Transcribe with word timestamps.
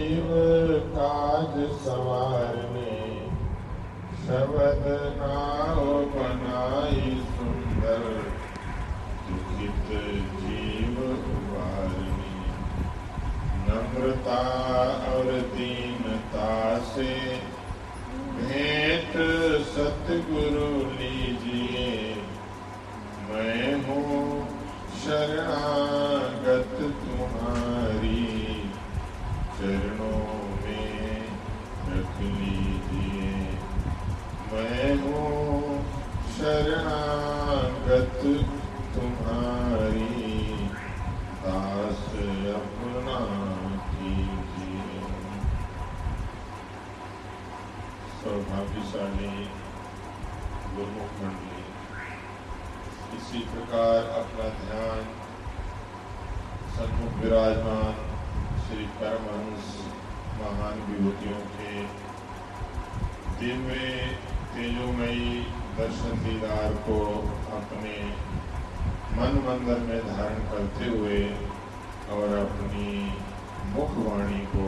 काज 0.00 1.54
सवारने 1.84 2.92
शबद 4.22 4.84
नाव 5.16 5.80
बनाई 6.14 7.10
सुंदर, 7.24 8.06
दुखित 9.26 9.90
जीव 10.36 10.96
उबारनी। 11.34 12.38
नम्रता 13.68 14.40
और 15.12 15.30
दीनता 15.54 16.78
से 16.78 17.10
भेंट 18.38 19.12
सतगुरु 19.66 20.70
लीजिए। 20.90 22.16
मैं 23.28 23.74
हूँ 23.84 24.48
शरणागत 25.04 26.71
शरणागत 36.42 38.22
तुम्हारी 38.94 40.06
दास 41.42 42.00
अपना 42.54 43.18
कीजिए 43.90 45.02
सौभाग्यशाली 48.22 49.30
गुरुमुख 50.74 51.14
मंडली 51.22 51.64
इसी 53.18 53.44
प्रकार 53.54 54.10
अपना 54.18 54.50
ध्यान 54.58 55.08
सन्मुख 56.76 57.24
विराजमान 57.24 58.04
श्री 58.66 58.84
परमहंस 59.00 59.74
महान 60.42 60.86
विभूतियों 60.90 61.40
के 61.56 61.82
दिव्य, 63.40 63.90
तेजोमयी 64.54 65.61
दर्शन 65.76 66.18
दीदार 66.24 66.72
को 66.86 66.96
अपने 67.56 67.92
मन 69.12 69.38
मंदिर 69.44 69.78
में 69.80 70.08
धारण 70.08 70.42
करते 70.50 70.88
हुए 70.88 71.20
और 72.12 72.34
अपनी 72.38 72.88
मुखवाणी 73.70 74.40
को 74.52 74.66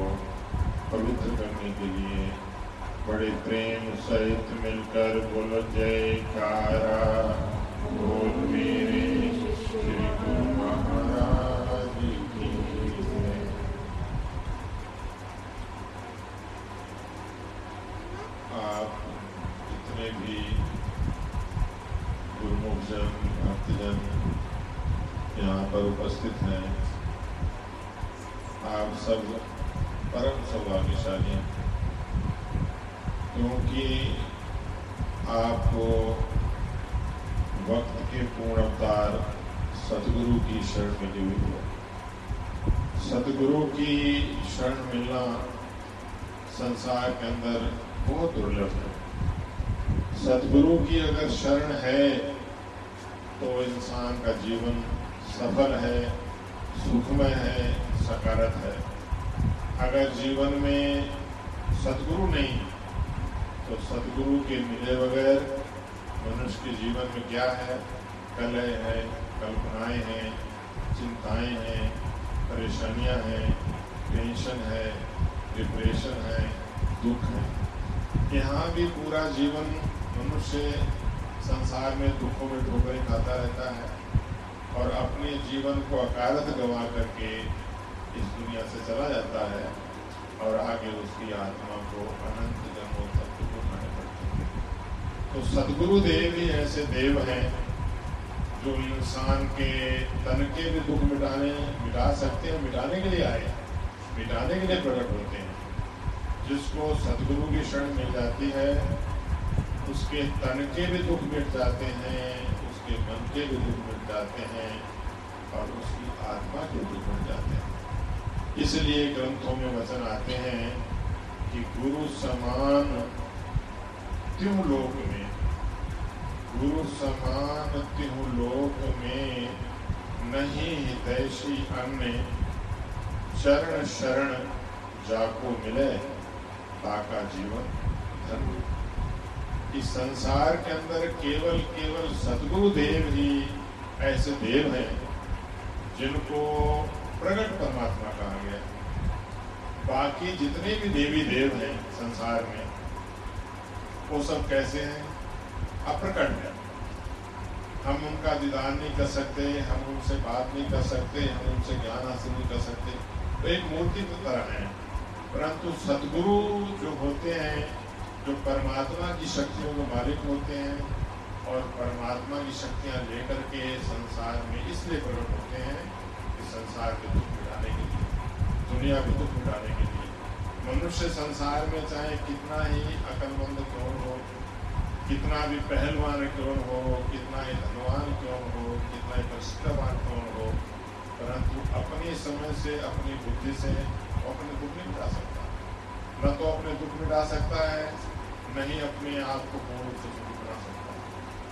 पवित्र 0.92 1.34
करने 1.36 1.72
के 1.80 1.90
लिए 1.90 2.26
बड़े 3.08 3.30
प्रेम 3.44 3.94
सहित 4.04 4.54
मिलकर 4.62 5.18
बोलो 5.28 5.60
जय 5.72 6.14
कारा 6.30 7.02
बोल 7.84 8.40
मेरे 8.48 9.13
क्योंकि 33.34 33.86
आपको 35.34 35.86
वक्त 37.68 37.96
के 38.10 38.22
पूर्ण 38.34 38.62
अवतार 38.62 39.14
सतगुरु 39.78 40.34
की 40.40 40.62
शरण 40.64 40.92
मिली 41.00 41.24
हुई 41.24 41.40
है। 41.44 41.62
सतगुरु 43.04 43.62
की 43.72 43.96
शरण 44.50 44.84
मिलना 44.84 45.22
संसार 46.58 47.10
के 47.12 47.26
अंदर 47.26 47.58
बहुत 48.08 48.34
दुर्लभ 48.34 48.72
है। 48.74 48.92
सतगुरु 50.24 50.76
की 50.84 51.00
अगर 51.00 51.28
शरण 51.30 51.72
है 51.80 52.08
तो 53.40 53.50
इंसान 53.62 54.12
का 54.18 54.32
जीवन 54.42 54.82
सफल 55.30 55.74
है, 55.80 55.98
सुखमय 56.78 57.34
है 57.38 57.72
सकारत 58.02 58.54
है। 58.56 58.76
अगर 59.88 60.12
जीवन 60.14 60.54
में 60.62 61.10
सतगुरु 61.74 62.26
नहीं 62.26 62.58
तो 63.66 63.76
सदगुरु 63.84 64.38
के 64.48 64.56
मिले 64.64 64.94
बगैर 64.96 65.38
मनुष्य 66.24 66.58
के 66.64 66.72
जीवन 66.76 67.06
में 67.14 67.28
क्या 67.28 67.44
है? 67.60 67.76
कलह 68.38 68.66
है, 68.84 68.96
कल्पनाएँ 69.40 70.00
हैं, 70.08 70.26
चिंताएँ 70.98 71.54
हैं, 71.64 71.86
परेशानियाँ 72.50 73.16
हैं 73.26 73.46
टेंशन 74.10 74.60
है 74.70 74.84
डिप्रेशन 75.56 76.20
है, 76.26 76.42
दुख 77.04 77.24
है। 77.30 77.44
यहाँ 78.36 78.66
भी 78.72 78.86
पूरा 78.98 79.22
जीवन 79.30 79.72
मनुष्य 80.18 80.70
संसार 81.44 81.96
में 81.96 82.08
दुखों 82.20 82.50
में 82.50 82.60
ठोकरें 82.66 83.06
खाता 83.06 83.34
रहता 83.34 83.70
है 83.70 83.88
और 84.76 84.90
अपने 85.00 85.32
जीवन 85.50 85.80
को 85.88 85.96
अकारत 85.98 86.56
गंवा 86.58 86.84
करके 86.94 87.32
इस 88.20 88.30
दुनिया 88.36 88.62
से 88.72 88.84
चला 88.86 89.08
जाता 89.08 89.48
है 89.50 89.66
और 90.44 90.56
आगे 90.60 90.92
उसकी 91.00 91.32
आत्मा 91.40 91.76
को 91.90 92.06
अनंत 92.28 92.64
जन्मों 92.76 93.06
तक 93.14 93.28
दुख 93.38 93.52
उठाने 93.58 93.90
पड़ते 93.96 94.30
हैं 94.30 94.48
तो 95.34 95.40
सदगुरु 95.42 96.00
देव 96.00 96.34
ही 96.34 96.48
ऐसे 96.48 96.82
देव 96.86 97.18
हैं, 97.22 97.44
जो 98.64 98.74
इंसान 98.74 99.46
के 99.46 99.70
तन 100.24 100.42
के 100.56 100.70
भी 100.70 100.80
दुख 100.80 101.00
मिटाने, 101.02 101.48
मिटा 101.84 102.12
सकते 102.14 102.48
हैं, 102.48 102.62
मिटाने 102.62 103.00
के 103.00 103.10
लिए 103.10 103.24
आए 103.24 103.54
मिटाने 104.18 104.60
के 104.60 104.66
लिए 104.66 104.80
प्रकट 104.80 105.10
होते 105.10 105.36
हैं। 105.36 105.54
जिसको 106.48 106.94
सदगुरु 106.94 107.42
की 107.42 107.64
शरण 107.64 107.94
मिल 107.94 108.12
जाती 108.12 108.52
है, 108.54 108.68
उसके 109.90 110.22
तन 110.22 110.62
के 110.76 110.86
भी 110.86 110.98
दुख 110.98 111.22
मिट 111.22 111.48
जाते 111.52 111.84
हैं, 111.84 112.30
उसके 112.70 113.00
मन 113.00 113.28
के 113.34 113.40
भी 113.40 113.56
दुख 113.56 113.82
मिट 113.86 114.08
जाते 114.08 114.42
हैं, 114.42 114.72
और 115.54 115.74
उसकी 115.82 116.06
आत्मा 116.28 116.62
के 116.62 116.78
दुख 116.84 117.08
मिट 117.08 117.28
जाते 117.28 117.54
हैं। 117.54 118.54
इसलिए 118.56 119.14
ग्रंथों 119.14 119.56
में 119.56 119.76
वचन 119.76 120.06
आते 120.06 120.32
हैं 120.32 120.64
कि 121.52 121.66
गुरु 121.80 122.08
समान 122.08 122.96
त्यों 124.38 124.56
लोक 124.70 124.94
में 124.94 125.23
गुरु 126.54 126.82
समान 126.90 127.72
त्यों 127.96 128.26
लोक 128.34 128.82
में 128.98 129.48
नहीं 130.26 130.74
हितैषी 130.86 131.56
अन्य। 131.78 132.12
चरण 133.42 133.84
शरण 133.84 134.32
जाको 135.08 135.50
मिले 135.64 135.86
ताका 136.84 137.22
जीवन 137.32 137.64
धर्म। 138.28 139.78
इस 139.78 139.88
संसार 139.90 140.56
के 140.56 140.70
अंदर 140.70 141.06
केवल 141.22 141.58
केवल 141.76 142.12
सदगुरु 142.16 142.70
देव 142.70 143.08
ही 143.14 143.32
ऐसे 144.02 144.30
देव 144.42 144.74
हैं, 144.74 144.92
जिनको 145.98 146.42
प्रकट 147.20 147.58
परमात्मा 147.60 148.12
कहा 148.12 148.38
गया 148.44 148.60
बाकी 149.86 150.36
जितने 150.36 150.74
भी 150.74 150.88
देवी 150.90 151.22
देव 151.24 151.56
हैं 151.56 151.74
संसार 151.92 152.44
में, 152.44 152.64
वो 154.10 154.22
सब 154.22 154.48
कैसे 154.48 154.80
हैं? 154.82 155.13
अप्रकट 155.84 156.30
है। 156.42 156.52
हम 157.84 158.04
उनका 158.08 158.32
दीदार 158.34 158.70
नहीं 158.70 158.90
कर 158.96 159.06
सकते, 159.06 159.42
हम 159.60 159.80
उनसे 159.88 160.14
बात 160.20 160.54
नहीं 160.54 160.68
कर 160.70 160.82
सकते, 160.82 161.24
हम 161.30 161.54
उनसे 161.54 161.74
ज्ञान 161.74 162.06
हासिल 162.08 162.32
नहीं 162.32 162.48
कर 162.48 162.60
सकते। 162.60 162.92
तो 163.42 163.48
एक 163.48 163.64
मूर्ति 163.72 164.02
की 164.02 164.18
तरह 164.24 164.52
है, 164.52 164.66
परंतु 165.32 165.72
सदगुरु 165.80 166.36
जो 166.82 166.90
होते 166.98 167.34
हैं, 167.34 167.64
जो 168.26 168.34
परमात्मा 168.44 169.08
की 169.14 169.26
शक्तियों 169.28 169.72
के 169.74 169.86
मालिक 169.88 170.24
होते 170.26 170.58
हैं 170.58 170.76
और 171.46 171.60
परमात्मा 171.74 172.38
की 172.38 172.52
शक्तियाँ 172.58 173.00
लेकर 173.08 173.42
के 173.50 173.64
संसार 173.82 174.42
में 174.50 174.70
इसलिए 174.72 175.00
प्रकट 175.00 175.30
होते 175.30 175.62
हैं 175.62 175.82
कि 176.36 176.46
संसार 176.52 176.94
के 177.02 177.12
दुख 177.14 177.26
मिटाने 177.34 177.74
के 177.74 177.84
लिए, 177.90 178.06
दुनिया 178.70 179.00
के 179.00 179.18
दुख 179.18 179.34
मिटाने 179.34 179.74
के 179.74 179.90
लिए। 179.90 180.08
मनुष्य 180.66 181.08
संसार 181.18 181.66
में 181.66 181.82
चाहे 181.88 182.16
कितना 182.24 182.62
ही 182.64 182.82
अकलमंद 183.12 183.58
क्यों 183.72 183.92
हो 183.98 184.16
कितना 185.08 185.38
भी 185.46 185.58
पहलवान 185.70 186.20
क्यों 186.36 186.56
हो, 186.66 186.76
कितना 187.12 187.40
ही 187.46 187.54
धनवान 187.62 188.06
क्यों 188.20 188.38
हो, 188.52 188.62
कितना 188.92 189.16
ही 189.16 189.24
प्रतिष्ठावान 189.30 189.98
क्यों 190.04 190.20
हो, 190.36 190.46
परंतु 191.18 191.64
अपनी 191.80 192.14
समय 192.20 192.54
से, 192.62 192.78
अपनी 192.90 193.16
बुद्धि 193.24 193.52
से 193.62 193.72
अपने 194.30 194.54
दुख 194.60 194.72
नहीं 194.76 194.86
मिटा 194.86 195.08
सकता। 195.16 195.42
न 196.22 196.32
तो 196.38 196.46
अपने 196.52 196.72
दुख 196.82 196.96
मिटा 197.00 197.20
सकता 197.32 197.68
है 197.70 197.84
न 198.56 198.64
ही 198.70 198.80
अपने 198.86 199.12
आप 199.34 199.52
को 199.52 199.60
पूर्ण 199.66 199.84
रूप 199.84 200.00
से 200.02 200.14
सुखी 200.16 200.34
बना 200.40 200.56
सकता 200.64 200.96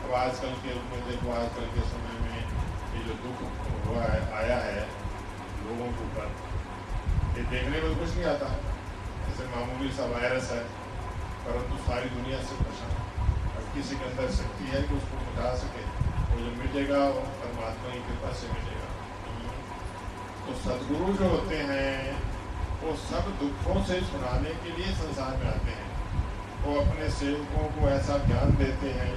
अब 0.02 0.14
आजकल 0.22 0.52
के 0.62 0.74
रूप 0.74 0.86
में 0.92 1.04
देखो, 1.10 1.32
आजकल 1.32 1.66
के 1.74 1.86
समय 1.90 2.14
में 2.24 2.38
ये 2.94 3.04
जो 3.06 3.14
दुख 3.22 3.44
हुआ 3.86 4.02
है, 4.04 4.20
आया 4.40 4.58
है 4.64 4.80
लोगों 5.66 5.92
के 5.92 6.04
ऊपर, 6.06 6.26
ये 7.36 7.44
देखने 7.52 7.80
में 7.82 7.98
कुछ 7.98 8.16
नहीं 8.16 8.26
आता। 8.32 8.48
जैसे 9.22 9.44
मामूली 9.54 9.92
सा 9.98 10.10
वायरस 10.12 10.50
है, 10.52 10.62
परंतु 11.44 11.84
सारी 11.84 12.08
दुनिया 12.16 12.42
से 12.48 12.62
परेशान 12.64 13.01
किसी 13.74 13.96
के 13.96 14.04
अंदर 14.04 14.30
शक्ति 14.30 14.64
है 14.64 14.82
कि 14.82 14.94
उसको 14.94 15.20
मिटा 15.20 15.54
सके 15.54 15.84
वो 16.32 16.40
जो 16.40 16.50
मिटेगा 16.56 16.98
वो 17.06 17.20
परमात्मा 17.40 17.94
की 17.94 18.00
कृपा 18.00 18.32
से 18.32 18.48
मिटेगा। 18.48 18.88
तो 20.46 20.54
सदगुरु 20.60 21.12
जो 21.12 21.28
होते 21.28 21.56
हैं, 21.70 22.16
वो 22.82 22.94
सब 22.96 23.28
दुखों 23.40 23.82
से 23.84 24.00
छुड़ाने 24.00 24.54
के 24.62 24.76
लिए 24.76 24.94
संसार 24.94 25.36
में 25.36 25.46
आते 25.46 25.70
हैं। 25.70 25.90
वो 26.62 26.74
अपने 26.80 27.10
सेवकों 27.10 27.66
को 27.76 27.88
ऐसा 27.88 28.16
ज्ञान 28.26 28.54
देते 28.56 28.90
हैं, 28.90 29.14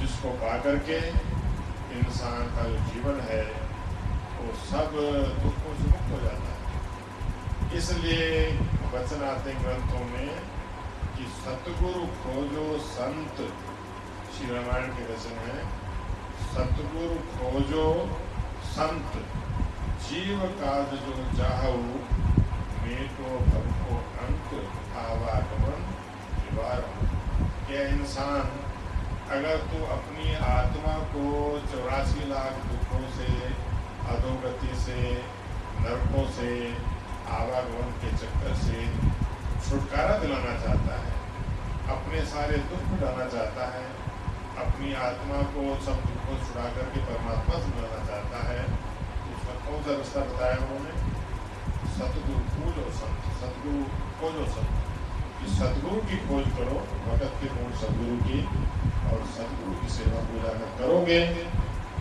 जिसको 0.00 0.30
पा 0.42 0.56
करके 0.58 0.98
इंसान 1.98 2.46
का 2.56 2.64
जो 2.68 2.78
जीवन 2.88 3.20
है, 3.20 3.42
वो 4.38 4.52
सब 4.64 4.96
दुखों 5.42 5.74
से 5.76 5.90
मुक्त 5.90 6.12
हो 6.12 6.20
जाता 6.20 6.52
है। 6.52 7.76
इसलिए 7.78 8.28
वचन 8.92 9.24
आते 9.24 9.54
ग्रंथों 9.54 10.04
में 10.04 10.57
कि 11.18 11.24
सतगुरु 11.36 12.02
खोजो 12.16 12.64
संत। 12.88 13.38
श्री 14.34 14.48
रामायण 14.48 14.90
के 14.96 15.04
वचन 15.04 15.38
है 15.46 15.56
सतगुरु 16.50 17.16
खोजो 17.32 17.86
संत। 18.66 19.16
जीव 20.04 20.44
काज 20.60 20.94
जो 20.98 21.14
चाहो 21.38 21.72
मेटो 22.82 23.32
भव 23.48 23.66
को 23.80 23.96
अंत, 24.26 24.54
आवागमन 24.98 25.82
क्या 27.66 27.82
इंसान, 27.88 28.54
अगर 29.30 29.66
तू 29.70 29.84
अपनी 29.96 30.34
आत्मा 30.52 30.94
को 31.12 31.26
चौरासी 31.72 32.28
लाख 32.28 32.64
दुखों 32.70 33.02
से, 33.18 33.32
अधोगति 34.14 34.80
से, 34.80 35.00
नरकों 35.80 36.26
से, 36.32 36.50
आवागमन 37.34 37.92
के 38.02 38.16
चक्कर 38.16 38.54
से 38.62 38.86
छुटकारा 39.68 40.18
दिलाना 40.18 40.52
चाहता 40.60 40.98
है 40.98 41.07
अपने 41.88 42.20
सारे 42.26 42.56
दुख 42.70 42.82
मिटाना 42.90 43.26
चाहता 43.26 43.64
है, 43.74 43.84
अपनी 44.64 44.94
आत्मा 45.06 45.38
को 45.54 45.62
सब 45.84 46.00
दुखों 46.08 46.36
छुड़ा 46.46 46.64
करके 46.76 47.00
परमात्मा 47.00 47.54
से 47.60 47.66
मिलाना 47.66 48.00
चाहता 48.06 48.38
है। 48.48 48.64
उसका 49.34 49.54
कौन 49.66 49.82
सा 49.82 49.92
रास्ता 49.92 50.20
बताया 50.20 50.56
उन्होंने? 50.56 50.92
सतगुरु 51.94 52.40
खोजो 52.54 52.90
संत, 52.90 53.22
सतगुरु 53.40 53.84
खोजो 54.20 54.44
संत। 54.46 54.74
कि 55.38 55.46
सतगुरु 55.54 56.00
की 56.00 56.16
खोज 56.16 56.46
करो, 56.56 56.76
भगत 57.06 57.32
के 57.40 57.46
पूर्ण 57.46 57.72
सतगुरु 57.76 58.16
की, 58.28 58.40
और 59.08 59.20
सतगुरु 59.36 59.80
की 59.80 59.88
सेवा 59.88 60.20
पूजा 60.28 60.52
में 60.60 60.70
करोगे 60.78 61.20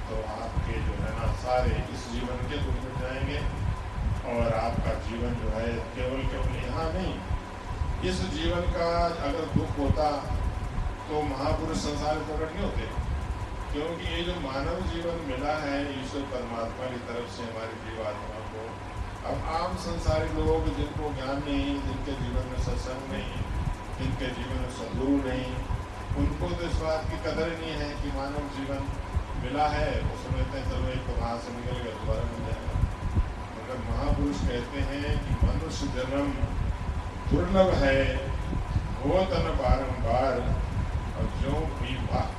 तो 0.07 0.15
आपके 0.41 0.73
जो 0.73 0.93
है 1.03 1.11
ना 1.19 1.33
सारे 1.35 1.73
इस 1.93 2.11
जीवन 2.11 2.37
के 2.49 2.57
दुख 2.57 2.75
मिट 2.83 2.95
जाएँगे। 3.01 3.39
और 4.31 4.53
आपका 4.53 4.93
जीवन 5.07 5.33
जो 5.33 5.49
है 5.57 5.67
केवल 5.95 6.21
केवल 6.31 6.55
यहाँ 6.65 6.93
नहीं 6.93 7.13
इस 8.05 8.21
जीवन 8.21 8.61
का 8.61 9.05
अगर 9.05 9.45
दुख 9.55 9.79
होता 9.79 10.11
तो 11.09 11.21
महापुरुष 11.21 11.77
संसार 11.77 12.17
प्रकट 12.17 12.53
नहीं 12.55 12.65
होते। 12.65 12.81
क्योंकि 13.73 14.15
ये 14.15 14.23
जो 14.23 14.33
मानव 14.33 14.81
जीवन 14.81 15.15
मिला 15.27 15.53
है, 15.57 16.03
ईश्वर 16.03 16.21
परमात्मा 16.21 16.85
की 16.85 16.97
तरफ़ 16.97 17.31
से 17.31 17.43
हमारी 17.43 17.75
जीवात्मा 17.85 18.39
को, 18.51 18.63
अब 19.29 19.63
आम 19.63 19.75
संसारी 19.75 20.43
लोग 20.43 20.77
जिनको 20.77 21.13
ज्ञान 21.13 21.37
नहीं, 21.37 21.81
जिनके 21.81 22.11
जीवन 22.11 22.45
में 22.47 22.59
सत्संग 22.59 23.11
नहीं, 23.11 23.33
जिनके 23.99 24.25
जीवन 24.25 24.61
में 24.61 24.69
सदगुरु 24.69 25.17
नहीं, 25.29 25.55
उनको 26.17 26.49
तो 26.49 26.63
इस 26.63 26.75
बात 26.75 27.05
की 27.09 27.17
कदर 27.17 27.47
नहीं 27.47 27.71
है 27.71 27.89
कि 27.89 28.17
मानव 28.17 28.39
जीवन 28.39 28.87
मिला 29.43 29.67
है। 29.67 30.01
वो 30.01 30.15
समझते 30.17 30.59
हैं, 30.59 30.69
चलो 30.69 30.87
एक 30.87 31.07
तो 31.07 31.21
वहाँ 31.21 31.37
से 31.37 31.51
निकल 31.51 31.83
गया, 31.83 31.93
दोबारा 31.93 32.23
मिल 32.23 32.41
जाएगा। 32.41 32.79
मगर 33.57 33.77
महापुरुष 33.89 34.35
कहते 34.35 34.79
हैं 34.79 35.25
कि 35.25 35.47
मनुष्य 35.47 35.87
जन्म 35.87 36.56
दुर्लभ 37.29 37.69
है 37.75 37.99
वो 38.99 39.21
तन 39.31 39.47
बारंबार, 39.57 40.37
और 41.15 41.25
जो 41.41 41.53
भी 41.79 41.95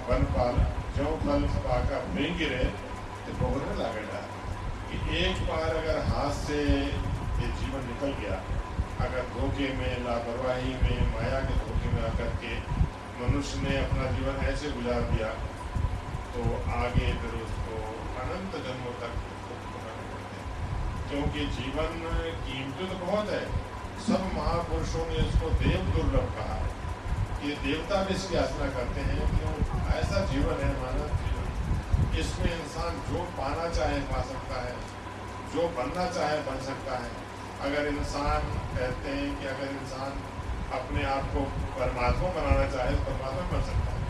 बन 0.07 0.23
पाल, 0.35 0.55
जो 0.97 1.11
फल 1.25 1.43
पाका 1.65 1.99
गिरे 2.39 2.65
तो 3.27 3.33
बहुरे 3.41 3.75
लगेगा 3.79 4.23
कि 4.89 4.97
एक 5.19 5.43
बार 5.49 5.77
अगर 5.77 5.99
हाथ 6.07 6.33
से 6.39 6.59
ये 6.59 7.49
जीवन 7.59 7.85
निकल 7.89 8.15
गया, 8.21 8.39
अगर 9.01 9.29
धोखे 9.35 9.69
में, 9.75 9.93
लापरवाही 10.05 10.73
में, 10.83 10.97
माया 11.13 11.41
के 11.43 11.55
धोखे 11.59 11.93
में 11.93 12.03
आकर 12.05 12.33
के 12.43 12.57
मनुष्य 13.21 13.61
ने 13.63 13.77
अपना 13.79 14.11
जीवन 14.13 14.45
ऐसे 14.47 14.71
गुजार 14.73 15.01
दिया 15.13 15.31
तो 16.33 16.43
आगे 16.75 17.13
फिर 17.21 17.39
उसको 17.43 17.79
अनंत 18.23 18.61
जन्मों 18.67 18.99
तक 19.01 19.25
क्योंकि 21.09 21.47
जीवन 21.55 21.91
कीमती 22.45 22.87
तो 22.89 23.07
बहुत 23.07 23.31
है। 23.31 23.45
सब 24.07 24.31
महापुरुषों 24.35 25.07
ने 25.07 25.15
इसको 25.15 25.51
देव 25.51 25.81
दुर्लभ 25.97 26.35
कहा 26.37 26.55
है। 26.55 26.69
कि 27.41 27.49
देवता 27.49 28.03
भी 28.03 28.15
इसकी 28.15 28.37
याचना 28.37 28.67
करते 28.67 29.01
हैं 29.01 29.19
कि 29.31 29.41
ऐसा 29.99 30.25
जीवन 30.25 30.55
है 30.55 30.71
मानव 30.83 31.07
जीवन। 31.07 32.19
इसमें 32.19 32.61
इंसान 32.61 33.13
जो 33.13 33.23
पाना 33.25 33.69
चाहे 33.69 33.99
पा 33.99 34.21
सकता 34.23 34.61
है, 34.63 34.73
जो 35.55 35.69
बनना 35.69 36.07
चाहे 36.11 36.39
बन 36.39 36.65
सकता 36.65 36.99
है। 36.99 37.11
अगर 37.61 37.87
इंसान 37.87 38.41
कहते 38.77 39.09
हैं 39.09 39.41
कि 39.41 39.47
अगर 39.47 39.69
इंसान 39.71 40.13
अपने 40.79 41.05
आप 41.05 41.23
को 41.23 41.41
परमात्मा 41.81 42.29
बनाना 42.29 42.67
चाहे 42.77 42.97
तो 42.97 43.03
परमात्मा 43.03 43.59
बन 43.59 43.65
सकता 43.65 43.93
है। 43.93 44.03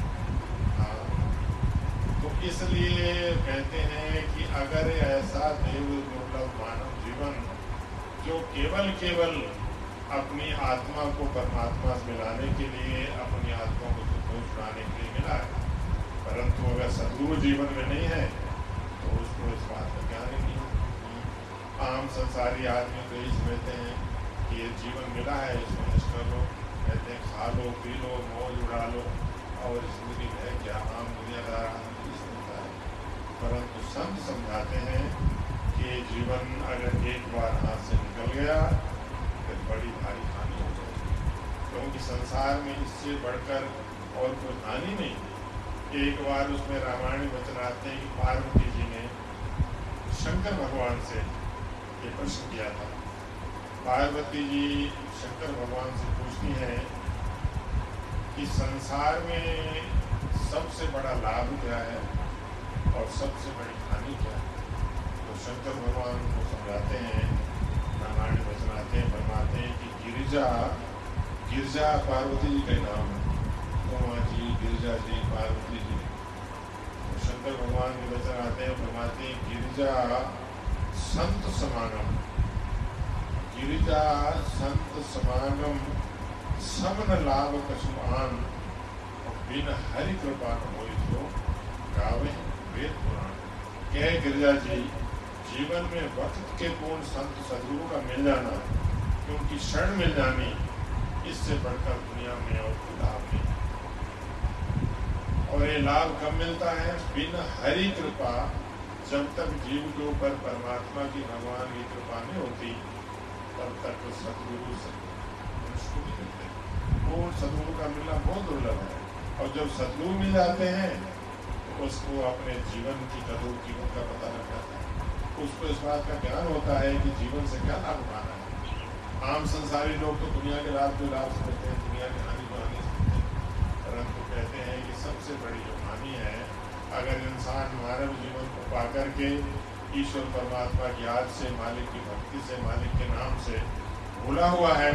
हाँ। 0.78 0.98
तो 2.22 2.46
इसलिए 2.46 3.32
कहते 3.32 3.78
हैं 3.78 4.36
कि 4.36 4.44
अगर 4.44 4.90
ऐसा 4.90 5.52
देव 5.52 5.84
दुर्लभ 5.84 6.50
मानव 6.60 7.04
जीवन, 7.04 7.34
जो 8.26 8.40
केवल 8.40 8.90
केवल 8.90 9.67
अपनी 10.16 10.52
आत्मा 10.66 11.02
को 11.16 11.24
परमात्मा 11.32 11.94
से 11.96 12.04
मिलाने 12.10 12.46
के 12.58 12.66
लिए, 12.74 13.00
अपनी 13.24 13.50
आत्मा 13.54 13.88
को 13.96 14.04
दुखों 14.10 14.38
छुड़ाने 14.50 14.84
के 14.84 15.02
लिए 15.02 15.10
मिला 15.16 15.34
है। 15.34 15.66
परंतु 16.24 16.70
अगर 16.70 16.88
सदगुरु 16.92 17.36
जीवन 17.42 17.68
में 17.76 17.86
नहीं 17.88 18.06
है 18.12 18.22
तो 19.00 19.18
उसको 19.22 19.50
इस 19.56 19.66
बात 19.68 19.92
का 19.94 20.06
ज्ञान 20.08 20.32
ही 20.32 20.40
नहीं 20.44 20.56
आम 21.88 22.08
संसारी 22.14 22.66
आदमी 22.68 23.04
तो 23.10 23.16
यही 23.16 23.36
समझते 23.36 23.76
हैं 23.82 23.94
कि 24.48 24.62
ये 24.62 24.68
जीवन 24.80 25.12
मिला 25.16 25.36
है, 25.42 25.52
इसमें 25.62 25.86
ऐश 25.94 26.08
कर 26.14 26.26
लो 26.32 26.40
कहते 26.88 27.12
हैं, 27.12 27.20
खा 27.28 27.46
लो, 27.56 27.70
पी 27.84 27.94
लो, 28.02 28.16
मौज 28.32 28.64
उड़ा 28.64 28.84
लो, 28.94 29.06
और 29.68 29.78
ज़िंदगी 29.94 30.28
है 30.40 30.58
क्या? 30.64 30.76
आम 30.98 31.06
दुनियादार 31.14 31.66
समझता 32.18 32.56
है 32.58 32.68
परंतु 33.40 33.86
संत 33.94 34.26
समझाते 34.26 34.84
हैं 34.88 35.06
कि 35.76 36.02
जीवन 36.12 36.60
अगर 36.74 37.08
एक 37.14 37.32
बार 37.34 37.58
हाथ 37.64 37.88
से 37.88 38.04
निकल 38.04 38.38
गया 38.38 38.60
बड़ी 39.70 39.90
भारी 40.00 40.24
हानि 40.34 40.60
हो 40.62 40.68
जाएगी 40.76 41.16
क्योंकि 41.70 41.98
संसार 42.04 42.60
में 42.60 42.74
इससे 42.76 43.16
बढ़कर 43.24 43.68
और 44.20 44.36
कोई 44.42 44.60
हानि 44.66 44.94
नहीं 45.00 46.04
एक 46.04 46.22
बार 46.22 46.50
उसमें 46.52 46.78
रामायण 46.80 47.22
वचन 47.34 47.60
आते 47.64 47.90
हैं 47.90 48.00
कि 48.00 48.08
पार्वती 48.20 48.70
जी 48.70 48.88
ने 48.88 49.02
शंकर 50.18 50.56
भगवान 50.62 51.00
से 51.10 51.20
ये 52.02 52.10
प्रश्न 52.16 52.50
किया 52.50 52.70
था। 52.70 52.88
पार्वती 53.86 54.42
जी 54.48 54.64
शंकर 55.20 55.52
भगवान 55.52 55.96
से 55.98 56.10
पूछती 56.18 56.52
हैं 56.60 56.80
कि 58.36 58.46
संसार 58.56 59.20
में 59.20 59.46
सबसे 60.50 60.86
बड़ा 60.86 61.14
लाभ 61.22 61.54
क्या 61.62 61.78
है 61.88 62.00
और 62.92 63.08
सबसे 63.16 63.56
बड़ी 63.56 63.78
हानि 63.88 64.14
क्या 64.22 64.36
है? 64.36 64.44
तो 65.24 65.38
शंकर 65.46 65.80
भगवान 65.80 66.20
को 66.34 66.46
समझाते 66.52 66.98
हैं 67.06 67.24
रामायण 68.02 68.36
वचनाते 68.78 68.98
हैं 68.98 69.08
फरमाते 69.12 69.58
हैं 69.58 69.72
कि 69.78 69.88
गिरिजा, 70.02 70.44
गिरजा 71.50 71.88
पार्वती 72.06 72.48
जी 72.48 72.60
का 72.60 72.74
नाम 72.82 73.06
है। 73.08 73.18
उमा 73.94 74.18
जी, 74.26 74.44
गिरजा 74.62 74.94
जी, 75.06 75.16
पार्वती 75.30 75.78
जी। 75.78 75.96
शंकर 77.24 77.56
भगवान 77.58 77.92
के 77.92 78.06
वचन 78.14 78.36
आते 78.46 78.64
हैं 78.64 78.74
फरमाते 78.76 79.24
हैं, 79.24 79.36
गिरिजा 79.48 79.94
संत 81.06 81.48
समागम। 81.54 82.12
गिरिजा 83.56 84.02
संत 84.52 85.02
समागम, 85.06 85.80
समन 86.68 87.10
लाभ 87.26 87.58
कशुमान 87.70 88.38
और 89.26 89.42
बिन 89.48 89.74
हरि 89.90 90.14
कृपा 90.22 90.54
हो 90.62 90.86
तो 91.10 91.26
गावे 91.98 92.32
वेद 92.74 92.96
पुराण। 93.02 93.36
कह 93.92 94.20
गिरिजा 94.24 94.52
जी 94.64 94.80
जीवन 95.48 95.82
में 95.92 96.04
वक्त 96.16 96.44
के 96.58 96.68
पूर्ण 96.78 97.02
संत 97.08 97.34
सदगुरु 97.48 97.84
का 97.90 97.98
मिल 98.06 98.20
जाना, 98.24 98.54
क्योंकि 99.24 99.56
क्षण 99.58 99.86
मिल 99.96 100.14
जानी, 100.14 100.50
इससे 101.30 101.54
बढ़कर 101.64 101.96
दुनिया 102.04 102.34
में 102.42 102.58
और 102.60 102.74
कोई 102.78 102.94
लाभ 103.00 103.22
नहीं 103.24 103.46
और 105.48 105.60
ये 105.66 105.78
लाभ 105.80 106.08
कब 106.22 106.32
मिलता 106.38 106.70
है? 106.78 106.92
बिना 107.14 107.42
हरि 107.54 107.86
कृपा, 107.98 108.32
जब 109.10 109.22
तक 109.36 109.48
जीव 109.64 109.84
के 109.96 110.02
ऊपर 110.08 110.30
परमात्मा 110.42 111.02
की 111.12 111.20
भगवान 111.28 111.66
की 111.68 111.84
कृपा 111.92 112.18
नहीं 112.22 112.40
होती, 112.40 112.72
तब 113.58 113.70
तक 113.84 113.94
तो 114.02 114.08
सदगुरु 114.16 114.58
नहीं 114.58 116.16
मिलते। 116.18 116.46
पूर्ण 117.06 117.30
सदगुरु 117.38 117.72
का 117.78 117.86
मिलना 117.88 118.16
बहुत 118.26 118.42
दुर्लभ 118.44 118.78
है। 118.84 118.96
और 119.38 119.46
जब 119.54 119.66
सदगुरु 119.76 120.12
मिल 120.18 120.30
जाते 120.32 120.66
हैं 120.76 120.92
तो 120.98 121.84
उसको 121.86 122.12
अपने 122.28 122.54
जीवन 122.70 122.96
की 123.10 123.20
कदर 123.26 123.52
कीमत 123.64 123.90
का 123.94 124.02
पता 124.10 124.28
लग 124.28 124.44
जाता 124.50 124.72
है। 124.74 124.77
उसको 125.44 125.66
इस 125.72 125.78
बात 125.80 126.06
का 126.08 126.14
ज्ञान 126.22 126.46
होता 126.52 126.78
है 126.78 126.92
कि 127.02 127.10
जीवन 127.18 127.46
से 127.50 127.58
क्या 127.60 127.76
लाभ 127.82 127.98
उठाना 128.04 128.34
है। 128.34 128.46
आम 129.28 129.46
संसारी 129.52 129.94
लोग 129.96 130.18
तो 130.20 130.26
दुनिया 130.32 130.58
के 130.62 130.70
लाभ 130.70 130.96
को 130.98 131.10
लाभ 131.12 131.30
समझते 131.36 131.68
हैं, 131.68 131.76
दुनिया 131.84 132.08
के 132.08 132.24
हानि 132.26 132.44
को 132.48 132.60
हानि 132.60 132.82
समझते 132.86 133.14
हैं। 133.14 133.26
परंतु 133.84 134.24
कहते 134.30 134.64
हैं 134.68 134.78
कि 134.86 134.98
सबसे 135.02 135.36
बड़ी 135.44 135.62
जो 135.68 135.76
हानि 135.84 136.12
है, 136.24 136.34
अगर 136.98 137.24
इंसान 137.28 137.78
मानव 137.78 138.12
जीवन 138.20 138.50
को 138.54 138.66
पा 138.74 138.84
करके 138.92 139.30
ईश्वर 140.00 140.24
परमात्मा 140.32 140.88
की 140.96 141.06
याद 141.06 141.28
से, 141.36 141.50
मालिक 141.58 141.86
की 141.92 142.00
भक्ति 142.06 142.40
से, 142.48 142.62
मालिक 142.62 142.92
के 142.98 143.08
नाम 143.12 143.38
से 143.46 143.62
भूला 144.20 144.48
हुआ 144.50 144.72
है, 144.74 144.92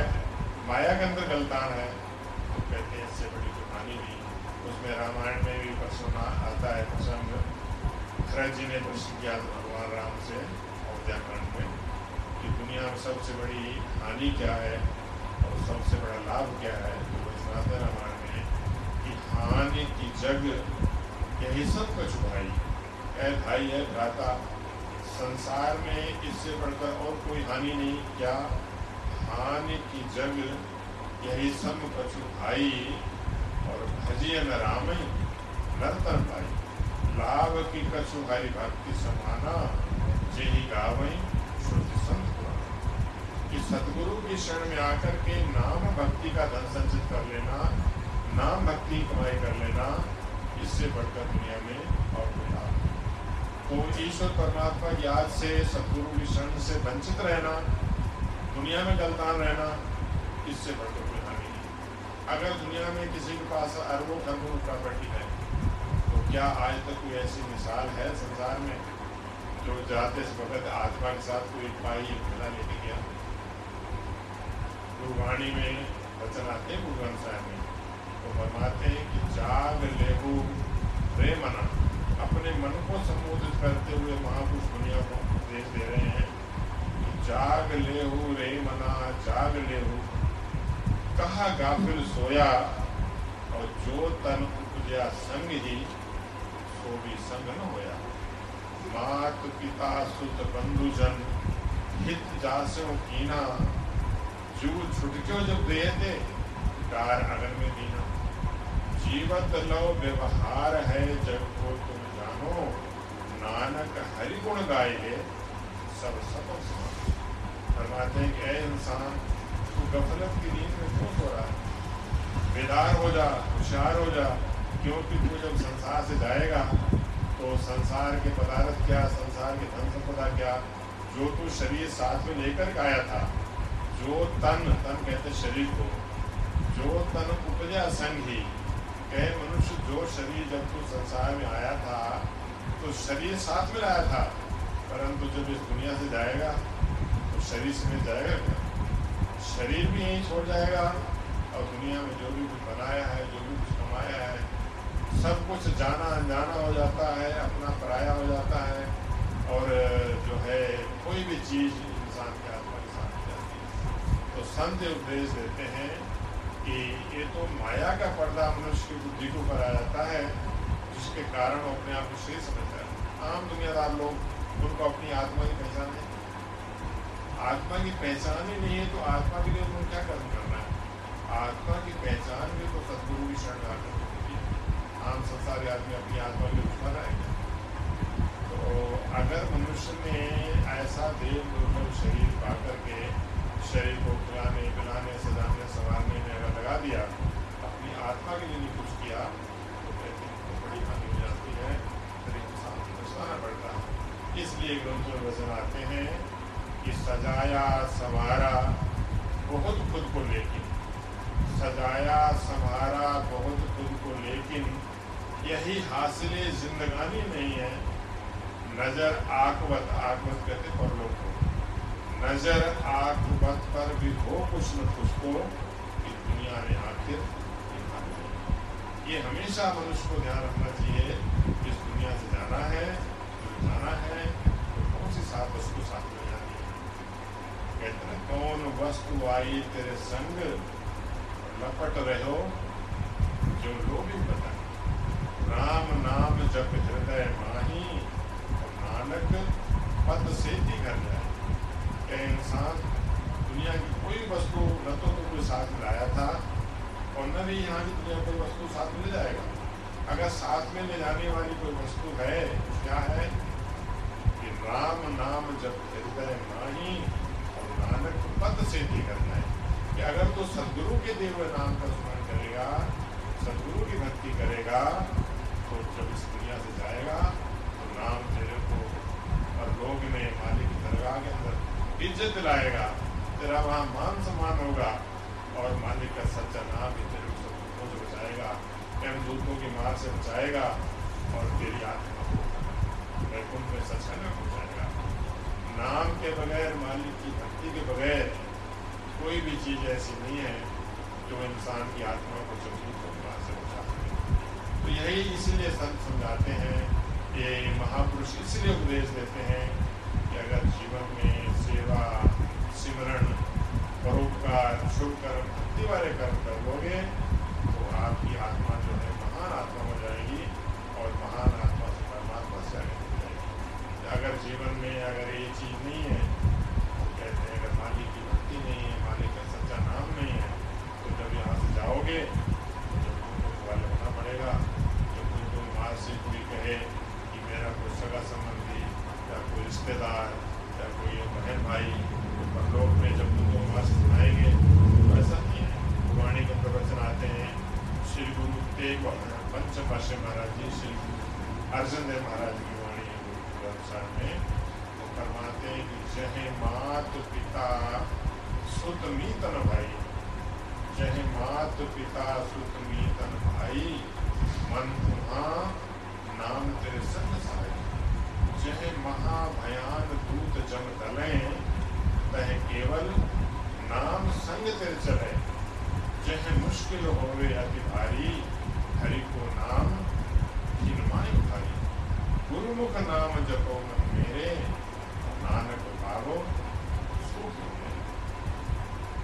माया 0.67 0.93
के 0.93 1.05
अंदर 1.05 1.27
गलतान 1.29 1.73
है 1.79 1.88
तो 2.45 2.62
कहते 2.62 2.97
हैं 2.97 3.07
इससे 3.07 3.31
बड़ी 3.31 3.50
कोई 3.50 3.67
हानि 3.71 3.95
नहीं। 3.95 4.19
उसमें 4.69 4.91
रामायण 4.97 5.43
में 5.45 5.57
भी 5.62 5.75
प्रसन्न 5.79 6.29
आता 6.50 6.75
है, 6.75 6.83
प्रसंग 6.91 7.27
भरत 8.23 8.55
जी 8.55 8.67
ने 8.67 8.77
प्रश्न 8.85 9.21
किया 9.21 9.33
भगवान 9.73 9.91
राम 9.91 10.17
से 10.27 10.33
अयोध्याकांड 10.33 11.45
में? 11.53 11.69
कि 12.41 12.47
दुनिया 12.47 12.81
में 12.81 12.97
सबसे 12.97 13.33
बड़ी 13.33 13.63
हानि 14.01 14.29
क्या 14.29 14.55
है, 14.55 14.77
और 15.37 15.55
सबसे 15.67 15.97
बड़ा 15.97 16.15
लाभ 16.15 16.61
क्या 16.61 16.73
है? 16.73 16.91
तो 17.03 17.23
वो 17.23 17.31
सनातन 17.37 17.79
रामायण 17.85 18.19
में 18.23 18.43
कि 19.03 19.13
हानि 19.29 19.85
की 19.85 20.09
जग 20.21 20.45
यही 21.43 21.65
सब 21.71 21.95
कुछ 21.95 22.15
भाई 22.15 22.51
है। 23.17 23.45
भाई 23.45 23.67
है 23.67 23.93
भ्राता, 23.93 24.35
संसार 25.05 25.77
में 25.77 26.21
इससे 26.21 26.55
बढ़कर 26.55 26.97
और 27.07 27.29
कोई 27.29 27.43
हानि 27.43 27.73
नहीं। 27.73 27.97
क्या 28.17 28.35
हानि 29.31 29.77
की 29.77 30.09
जग 30.15 30.37
यही 31.25 31.53
सब 31.53 31.79
कछु 31.97 32.19
भाई 32.19 32.99
और 33.69 33.85
भजियन 33.85 34.47
राम 34.47 34.89
नर्तन 35.81 36.29
भाई। 36.31 36.62
लाभ 37.15 37.58
की 37.72 37.82
कछु 37.93 38.22
भाई 38.29 38.48
भक्ति 38.53 38.93
समाना 39.00 39.55
जे 40.36 40.46
ही 40.51 40.62
गावई 40.70 41.15
श्रुति 41.65 42.00
संत 42.05 42.39
कि 43.51 43.60
सदगुरु 43.65 44.15
की 44.22 44.38
शरण 44.43 44.70
में 44.70 44.79
आकर 44.84 45.17
के 45.25 45.36
नाम 45.48 45.84
भक्ति 45.98 46.29
का 46.36 46.46
धन 46.53 46.65
संचित 46.75 47.03
कर 47.12 47.25
लेना, 47.25 47.58
नाम 48.38 48.65
भक्ति 48.67 49.01
कमाई 49.10 49.36
कर 49.43 49.53
लेना, 49.58 49.86
इससे 50.63 50.88
बढ़कर 50.96 51.27
दुनिया 51.34 51.58
में 51.65 51.79
और 52.17 52.32
कोई 52.34 52.48
लाभ 52.53 52.72
तो 53.67 53.75
ईश्वर 54.05 54.32
परमात्मा 54.39 54.89
की 54.93 55.05
याद 55.05 55.29
से, 55.36 55.51
सदगुरु 55.74 56.17
की 56.17 56.25
शरण 56.34 56.60
से 56.65 56.79
वंचित 56.88 57.22
रहना, 57.27 57.53
दुनिया 58.55 58.84
में 58.86 58.98
गलतान 59.00 59.36
रहना, 59.43 59.70
इससे 60.51 60.72
बढ़कर 60.79 61.08
कोई 61.12 61.22
हानि 61.27 61.46
नहीं। 61.46 62.36
अगर 62.36 62.58
दुनिया 62.63 62.89
में 62.98 63.05
किसी 63.13 63.38
के 63.38 63.46
पास 63.53 63.77
अरबों 63.86 64.20
खरबों 64.25 64.58
प्रॉपर्टी 64.65 65.13
है 65.13 65.22
क्या 66.33 66.45
आज 66.45 66.77
तक 66.85 66.95
कोई 67.01 67.17
ऐसी 67.17 67.41
मिसाल 67.41 67.89
है 67.95 68.05
संसार 68.15 68.59
में 68.59 68.77
जो 69.65 69.73
जाते 69.89 70.21
वक्त 70.21 70.67
आत्मा 70.67 71.09
के 71.09 71.21
साथ 71.21 71.43
कोई 71.49 71.67
पाई 71.83 72.01
मिला 72.01 72.47
लेके 72.53 72.77
गया? 72.85 72.95
गुरुवाणी 75.01 75.51
में 75.51 75.85
वचन 76.23 76.49
आते 76.55 76.77
गुरु 76.77 76.95
ग्रंथ 76.95 77.21
साहब 77.25 77.45
में। 77.49 77.61
तो 78.23 78.33
फरमाते 78.33 78.95
हैं 78.95 79.05
कि 79.11 79.29
जाग 79.35 79.85
लेहू 80.01 80.33
रे 81.21 81.35
मना। 81.35 81.69
अपने 82.25 82.57
मन 82.57 82.77
को 82.89 83.05
संबोधित 83.05 83.61
करते 83.61 84.01
हुए 84.01 84.19
महापुरुष 84.25 84.75
दुनिया 84.75 85.01
को 85.01 85.23
उपदेश 85.37 85.71
दे 85.77 85.85
रहे 85.85 86.05
हैं 86.09 86.27
कि 86.99 87.25
जाग 87.27 87.71
ले 87.71 88.01
रे 88.41 88.53
मना, 88.61 88.93
जाग 89.25 89.55
ले 89.55 89.83
कहा 91.17 91.47
गाफिल 91.57 92.05
सोया 92.05 92.53
और 93.55 93.75
जो 93.85 94.09
तन 94.23 94.49
उपजया 94.63 95.09
संग 95.27 95.59
ही 95.67 95.85
सो 96.83 96.89
भी 96.89 97.15
संग 97.15 97.47
न 97.47 97.73
होया 97.73 97.97
मात 98.95 99.33
पिता 99.33 100.03
सुत 100.03 100.47
बंधुजन 100.47 101.25
हित 101.99 102.23
जासो 102.41 102.87
कीना 102.87 103.57
जू 104.61 104.69
छुटक्यो 104.69 105.39
जब 105.39 105.67
दे 105.67 105.85
थे 105.85 106.13
कार 106.91 107.21
अगन 107.21 107.59
में 107.59 107.69
दीना। 107.69 108.03
जीवत 108.97 109.55
लो 109.55 109.93
व्यवहार 109.93 110.75
है, 110.75 111.25
जब 111.25 111.41
को 111.41 111.69
तुम 111.69 112.01
जानो, 112.17 112.65
नानक 113.43 114.19
हरि 114.19 114.35
गुण 114.35 114.61
गाए 114.61 115.23
सब 116.01 116.21
सब 116.21 116.47
फरमाते 117.75 118.19
हैं 118.19 118.33
कि, 118.33 118.41
ऐ 118.41 118.65
इंसान, 118.65 119.17
तू 119.67 119.99
गफलत 119.99 120.31
की 120.43 120.51
नींद 120.51 120.69
में 120.69 120.89
क्यों 120.89 121.19
सो 121.19 121.35
रहा 121.35 121.45
है? 121.45 121.51
बेदार 122.53 122.95
हो 122.95 123.11
जा, 123.11 123.25
होशियार 123.25 123.99
हो 123.99 124.05
जा 124.05 124.52
क्योंकि 124.83 125.17
तू 125.19 125.37
जब 125.41 125.55
संसार 125.57 126.03
से 126.07 126.15
जाएगा 126.19 126.63
तो 127.37 127.55
संसार 127.63 128.15
के 128.23 128.29
पदार्थ 128.35 128.85
क्या, 128.87 129.01
संसार 129.13 129.57
के 129.57 129.65
धन 129.71 129.89
संपदा 129.93 130.27
क्या, 130.37 130.55
जो 131.15 131.29
तू 131.37 131.49
शरीर 131.57 131.87
साथ 131.91 132.27
में 132.27 132.35
लेकर 132.37 132.77
आया 132.79 132.97
था, 133.09 133.21
जो 133.99 134.25
तन 134.43 134.63
तन 134.83 134.99
कहते 135.05 135.33
शरीर 135.41 135.67
को, 135.77 135.87
जो 136.77 136.99
तन 137.13 137.31
उपजा 137.49 137.87
संग 137.97 138.29
ही 138.29 138.39
कहे 139.11 139.29
मनुष्य, 139.37 139.75
जो 139.87 140.05
शरीर 140.13 140.47
जब 140.51 140.71
तू 140.71 140.85
संसार 140.91 141.35
में 141.35 141.45
आया 141.47 141.73
था 141.83 141.99
तो 142.81 142.91
शरीर 143.01 143.35
साथ 143.39 143.73
में 143.73 143.81
लाया 143.81 144.03
था, 144.07 144.23
परंतु 144.89 145.27
जब 145.35 145.51
इस 145.51 145.61
दुनिया 145.67 145.97
से 145.99 146.09
जाएगा 146.09 146.51
तो 147.33 147.41
शरीर 147.49 147.73
से 147.73 147.89
मिल 147.89 148.03
जाएगा 148.05 148.35
क्या? 148.45 148.57
शरीर 149.49 149.87
भी 149.91 150.01
यहीं 150.01 150.23
छोड़ 150.29 150.45
जाएगा, 150.47 150.87
और 151.53 151.63
दुनिया 151.71 152.01
में 152.01 152.17
जो 152.19 152.33
भी 152.35 152.47
कुछ 152.47 152.61
बनाया 152.67 153.05
है, 153.07 153.25
जो 153.31 153.39
भी 153.45 153.55
कुछ 153.55 153.77
कमाया 153.79 154.23
है 154.23 154.51
सब 155.22 155.43
कुछ 155.48 155.67
जाना 155.79 156.08
अनजाना 156.15 156.55
हो 156.55 156.72
जाता 156.74 157.05
है, 157.15 157.29
अपना 157.39 157.70
पराया 157.82 158.13
हो 158.13 158.25
जाता 158.27 158.63
है 158.63 158.82
और, 159.50 159.70
जो 160.25 160.39
है, 160.46 160.62
कोई 161.05 161.24
भी 161.24 161.38
चीज़ 161.50 161.77
इंसान 161.91 162.34
के 162.39 162.50
आत्मा 162.55 162.77
के 162.79 162.89
साथ 162.96 163.13
जाती 163.27 163.55
है 163.60 163.67
तो 164.36 164.43
संत 164.50 164.84
उपदेश 164.89 165.29
देते 165.32 165.70
हैं 165.75 165.91
कि 166.65 166.75
ये 167.13 167.24
तो 167.34 167.48
माया 167.55 167.96
का 167.96 168.12
पर्दा 168.20 168.50
मनुष्य 168.58 168.88
की 168.89 169.00
बुद्धि 169.05 169.27
को 169.27 169.48
कराया 169.48 169.74
जाता 169.74 170.05
है, 170.12 170.24
जिसके 170.93 171.24
कारण 171.32 171.58
वो 171.60 171.72
अपने 171.72 171.98
आप 171.98 172.12
को 172.12 172.22
सही 172.25 172.39
समझता 172.46 172.77
है। 172.77 172.88
आम 173.32 173.50
दुनियादार 173.50 173.91
लोग, 173.93 174.13
उनको 174.65 174.84
अपनी 174.86 175.12
आत्मा 175.22 175.43
की 175.43 175.58
पहचान 175.63 175.88
नहीं। 175.93 176.12
आत्मा 177.48 177.84
की 177.84 177.91
पहचान 178.03 178.48
ही 178.50 178.60
नहीं 178.62 178.77
है 178.77 178.86
तो 178.91 179.00
आत्मा 179.12 179.43
के 179.43 179.51
लिए 179.51 179.63
उन्होंने 179.63 179.89
क्या 179.89 180.03
कर्म 180.03 180.29
करना 180.36 180.62
है? 180.62 180.67
आत्मा 181.41 181.75
की 181.86 181.93
पहचान 182.05 182.58
भी 182.58 182.72
तो 182.74 182.88
सदगुरु 182.89 183.27
की 183.27 183.41
शरण 183.43 183.84
है। 183.84 184.02
आम 185.03 185.24
संसारी 185.29 185.67
आदमी 185.67 185.93
अपनी 185.95 186.19
आत्मा 186.25 186.50
के 186.50 186.55
लिए 186.57 186.65
दुश्मन 186.65 186.95
तो 188.50 188.60
अगर 189.19 189.41
मनुष्य 189.53 189.95
ने 190.03 190.19
ऐसा 190.74 191.07
देव 191.22 191.50
दुर्लभ 191.53 191.89
शरीर 191.98 192.29
पा 192.43 192.53
करके 192.62 193.00
शरीर 193.72 193.98
को 194.05 194.13
खिलाने, 194.22 194.63
पिलाने, 194.77 195.15
सजाने, 195.24 195.65
संवारने 195.74 196.22
में 196.25 196.31
अगर 196.36 196.51
लगा 196.57 196.75
दिया, 196.86 197.01
अपनी 197.69 197.91
आत्मा 198.12 198.38
के 198.38 198.48
लिए 198.48 198.60
नहीं 198.62 198.72
कुछ 198.77 198.93
किया 199.01 199.25
तो 199.81 199.98
कहते 199.98 200.29
हैं 200.29 200.38
तो 200.45 200.55
बड़ी 200.62 200.79
हानि 200.88 201.12
हो 201.12 201.19
जाती 201.19 201.51
है। 201.60 201.74
फिर 202.24 202.39
इंसान 202.43 202.79
को 202.86 202.95
पछताना 203.00 203.36
पड़ता 203.43 203.74
है। 203.75 204.43
इसलिए 204.43 204.79
ग्रंथ 204.86 205.12
में 205.12 205.19
वज़न 205.27 205.51
आते 205.57 205.83
हैं 205.91 206.07
कि 206.86 206.91
सजाया, 207.01 207.65
संवारा, 208.00 208.53
बहुत 209.51 209.86
खुद 209.91 210.10
को 210.15 210.25
लेकिन। 210.31 210.63
सजाया, 211.60 212.22
संवारा, 212.48 213.12
बहुत 213.33 213.60
खुद 213.75 213.91
को 214.03 214.17
लेकिन 214.24 214.63
यही 215.45 215.75
हासिल 215.88 216.33
जिंदगानी 216.59 217.21
नहीं 217.29 217.53
है। 217.53 217.71
नज़र 218.75 219.17
आकवत 219.38 219.89
आकवत 220.01 220.45
कहते 220.47 220.69
पर 220.77 220.93
लोग 221.00 221.12
को। 221.17 221.27
नज़र 222.21 222.62
आँख 222.89 223.25
बत 223.41 223.65
पर 223.73 223.93
भी 224.01 224.12
हो 224.19 224.38
कुछ 224.51 224.69
न 224.75 224.85
कुछ 224.97 225.09
तो 225.23 225.33
कि 226.03 226.13
दुनिया 226.19 226.62
ने 226.67 226.75
आखिर 226.89 227.19
ये 229.07 229.19
हमेशा 229.21 229.63
मनुष्य 229.73 230.09
को 230.09 230.21
ध्यान 230.21 230.39
रखना 230.43 230.69
चाहिए 230.75 231.15
इस 231.69 231.79
दुनिया 231.79 232.12
से 232.19 232.27
जाना 232.33 232.62
है 232.67 232.85
जाना 233.63 233.95
है 234.03 234.21
तो 234.45 234.85
कौन 234.91 235.12
सी 235.13 235.23
साथ 235.31 235.51
वस्तु 235.55 235.83
साथ 235.89 236.05
में 236.13 236.23
जानी 236.29 236.55
है। 236.59 236.63
कहते 237.81 238.07
हैं 238.07 238.19
कौन 238.29 238.63
वस्तु 238.79 239.27
आई 239.33 239.62
तेरे 239.73 239.95
संग, 240.05 240.39
लपट 241.59 242.01
रहे 242.07 242.23
हो, 242.23 242.38
जो 243.63 243.75
लोग 243.83 244.15
बता 244.29 244.52
राम 245.53 245.89
नाम 246.01 246.39
जप 246.53 246.72
हृदय 246.86 247.25
माही 247.39 247.83
नानक 248.83 249.31
पद 250.07 250.33
से 250.33 250.51
घर 250.51 250.98
जाए। 251.03 251.22
है 252.10 252.33
इंसान 252.33 252.81
दुनिया 253.48 253.74
की 253.74 253.91
कोई 254.03 254.19
वस्तु 254.31 254.60
न 254.60 254.95
तो, 255.01 255.07
तो 255.07 255.24
कोई 255.31 255.43
साथ 255.43 255.74
लाया 255.81 256.07
था 256.07 256.27
और 257.17 257.27
न 257.27 257.45
भी 257.48 257.57
यहाँ 257.57 257.79
की 257.86 257.91
दुनिया 257.91 258.19
कोई 258.25 258.39
वस्तु 258.39 258.67
साथ 258.74 258.93
मिल 258.98 259.12
जाएगा। 259.13 259.43
अगर 260.10 260.29
साथ 260.29 260.74
में 260.75 260.81
ले 260.88 260.98
जाने 261.00 261.29
वाली 261.29 261.55
कोई 261.62 261.74
वस्तु 261.74 262.15
है 262.22 262.39
क्या 262.83 263.00
है? 263.10 263.27
कि 264.38 264.48
राम 264.63 265.03
नाम 265.15 265.45
जब 265.62 265.77
हृदय 265.91 266.36
माही 266.48 266.95
और 267.57 267.69
नानक 267.79 268.15
पद 268.41 268.65
से 268.67 268.79
भी 268.79 269.01
करना 269.01 269.36
है 269.36 269.43
कि 269.95 270.01
अगर 270.01 270.31
तो 270.36 270.45
सदगुरु 270.45 270.98
के 270.98 271.13
देव 271.13 271.38
नाम 271.57 271.75
का 271.75 271.91
स्मरण 271.93 272.25
करेगा 272.31 272.67
सदगुरु 273.43 273.86
की 273.91 273.98
भक्ति 273.98 274.29
करेगा 274.29 274.81
तो 275.73 275.83
जब 275.93 276.11
इस 276.15 276.25
दुनिया 276.29 276.57
से 276.59 276.73
जाएगा 276.77 277.17
तो 277.71 277.87
नाम 277.93 278.27
तेरे 278.33 278.59
को 278.67 278.81
और 279.55 279.71
लोग 279.77 280.05
में 280.11 280.25
मालिक 280.37 280.75
दरगाह 280.83 281.17
के 281.23 281.31
अंदर 281.31 282.05
इज़्ज़त 282.05 282.35
दिलाएगा 282.35 282.85
तेरा 283.39 283.61
वहाँ 283.61 283.85
मान 283.91 284.23
सम्मान 284.25 284.59
होगा 284.59 284.91
और 285.57 285.75
मालिक 285.79 286.15
का 286.15 286.25
सच्चा 286.31 286.61
नाम 286.67 286.93
ही 286.93 287.09
तेरे 287.09 287.31
को 287.31 287.43
से 287.85 287.99
बचाएगा 287.99 288.51
दूतों 289.23 289.55
की 289.57 289.71
मार 289.73 289.97
से 289.97 290.11
बचाएगा 290.11 290.65
और 291.33 291.49
तेरी 291.55 291.81
आत्मा 291.85 292.27
को 292.27 292.41
वैकुंठ 293.31 293.71
में 293.71 293.81
सच्चा 293.89 294.17
में 294.17 294.29
पहुंचाएगा 294.31 294.87
नाम 295.75 296.13
के 296.21 296.35
बगैर 296.37 296.75
मालिक 296.81 297.17
की 297.23 297.33
भक्ति 297.39 297.73
के 297.75 297.87
बगैर 297.89 298.23
कोई 299.17 299.41
भी 299.41 299.57
चीज़ 299.65 299.89
ऐसी 299.91 300.21
नहीं 300.21 300.37
है 300.39 300.55
जो 301.29 301.43
इंसान 301.45 301.91
की 301.91 302.03
आत्मा 302.09 302.45
को 302.45 302.61
को 302.61 302.61
बचा 302.61 302.93
सके 302.93 303.12
तो 304.83 304.89
यही 304.91 305.21
इसीलिए 305.35 305.69
संत 305.79 305.99
समझाते 306.05 306.53
हैं 306.61 306.79
ये 307.35 307.49
महापुरुष 307.77 308.31
इसलिए 308.41 308.73
उपदेश 308.75 309.09
देते 309.17 309.43
हैं 309.49 309.65
कि 310.29 310.37
अगर 310.41 310.65
जीवन 310.77 311.05
में 311.17 311.53
सेवा 311.61 312.01
सिमरण 312.81 313.31
परोपकार 314.03 314.73
शुभ 314.97 315.13
कर्म 315.23 315.45
भक्ति 315.53 315.85
वाले 315.91 316.09
कर्म 316.19 316.37
कर 316.47 316.59
लोगे 316.65 316.97
तो 317.63 317.85
आपकी 318.01 318.35
आत्मा 318.47 318.75
जो 318.85 318.97
है 319.03 319.11
महान 319.21 319.51
आत्मा 319.59 319.85
हो 319.89 319.95
जाएगी 320.01 320.41
और 320.99 321.15
महान 321.21 321.55
आत्मा 321.67 321.87
से 321.95 322.03
परमात्मा 322.09 322.59
से 322.69 322.77
आगे 322.81 322.97
हो 322.99 323.07
जाएगी। 323.21 324.11
अगर 324.17 324.35
जीवन 324.45 324.77
में 324.83 324.95
अगर 325.11 325.33
ये 325.37 325.47
चीज़ 325.61 325.79
नहीं 325.87 326.03
है 326.09 326.19
तो 326.97 327.07
कहते 327.19 327.45
हैं, 327.45 327.55
अगर 327.59 327.71
मालिक 327.79 328.11
की 328.17 328.25
भक्ति 328.29 328.57
नहीं 328.67 328.83
है, 328.83 328.93
मालिक 329.07 329.31
का 329.37 329.47
सच्चा 329.53 329.77
नाम 329.87 330.13
नहीं 330.19 330.35
है 330.41 330.51
तो 331.03 331.15
जब 331.21 331.39
यहाँ 331.39 331.55
से 331.63 331.73
जाओगे 331.79 332.19
तो 332.27 333.01
जब 333.07 333.15
तुमको 333.23 333.55
वाले 333.69 333.87
होना 333.93 334.09
पड़ेगा 334.19 334.51
जब 335.15 335.25
तुमको 335.33 335.65
माँ 335.79 335.91
से 336.13 336.20
कोई 336.24 336.41
कहे 336.50 336.74
कि 337.29 337.39
मेरा 337.43 337.70
कोई 337.75 337.91
सगा 338.00 338.20
संबंधी 338.32 338.82
या 339.29 339.38
कोई 339.50 339.63
रिश्तेदार 339.65 340.34
या 340.79 340.88
कोई 340.98 341.15
बहन 341.36 341.62
भाई 341.67 341.88
तो 342.34 342.46
परलोक 342.55 342.91
में 343.01 343.13
जब 343.20 343.32
माँ 343.70 343.86
से 343.88 343.96
सुनाएँगे 344.01 344.51
तो 344.58 345.15
ऐसा 345.22 345.39
नहीं 345.46 345.63
है 345.70 346.17
वाणी 346.17 346.43
के 346.50 346.58
प्रवचन 346.65 347.00
आते 347.05 347.29
हैं 347.34 347.50
श्री 348.12 348.25
गुरु 348.39 348.65
तेग 348.79 349.08
पंच 349.53 349.79
पाशे 349.91 350.20
महाराज 350.25 350.51
जी 350.58 350.70
श्री 350.79 350.91
गुरु 350.98 351.32
अर्जन 351.79 352.05
देव 352.10 352.22
महाराज 352.27 352.60
की 352.65 352.77
वाणी 352.82 353.08
अनुसार 353.72 354.05
में 354.17 354.36
वो 354.98 355.10
फरमाते 355.15 355.75
हैं 355.75 355.88
कि 355.89 356.01
जय 356.15 356.51
मात 356.60 357.17
पिता 357.32 357.70
सुत 358.75 359.08
मीतन 359.15 359.58
भाई 359.72 359.89
जय 361.00 361.25
मात 361.32 361.82
पिता 361.98 362.27
सुत 362.51 362.77
मीतन 362.91 363.39
भाई 363.48 363.89
मन 364.70 364.93
तुम्हा 365.01 365.48
नाम 366.43 366.65
तेरे 366.83 366.97
संग 367.09 367.35
साई 367.41 367.69
जय 368.62 368.89
महाभयान 369.03 370.09
दूत 370.23 370.55
जम 370.71 370.89
तले 371.01 371.27
तह 372.33 372.50
केवल 372.71 373.05
नाम 373.91 374.25
संग 374.39 374.67
तेरे 374.81 374.97
चले। 375.05 375.29
जह 376.25 376.50
मुश्किल 376.57 377.05
होवे 377.19 377.47
अति 377.62 377.85
भारी, 377.85 378.33
हरि 379.00 379.21
को 379.29 379.47
नाम 379.55 379.95
जिनमाई 380.81 381.39
भाई 381.47 381.71
गुरुमुख 382.51 383.00
नाम 383.07 383.39
जपो 383.50 383.79
मन 383.88 384.05
मेरे, 384.12 384.51
नानक 385.43 385.89
पावो 386.03 386.38
सुख 387.31 387.55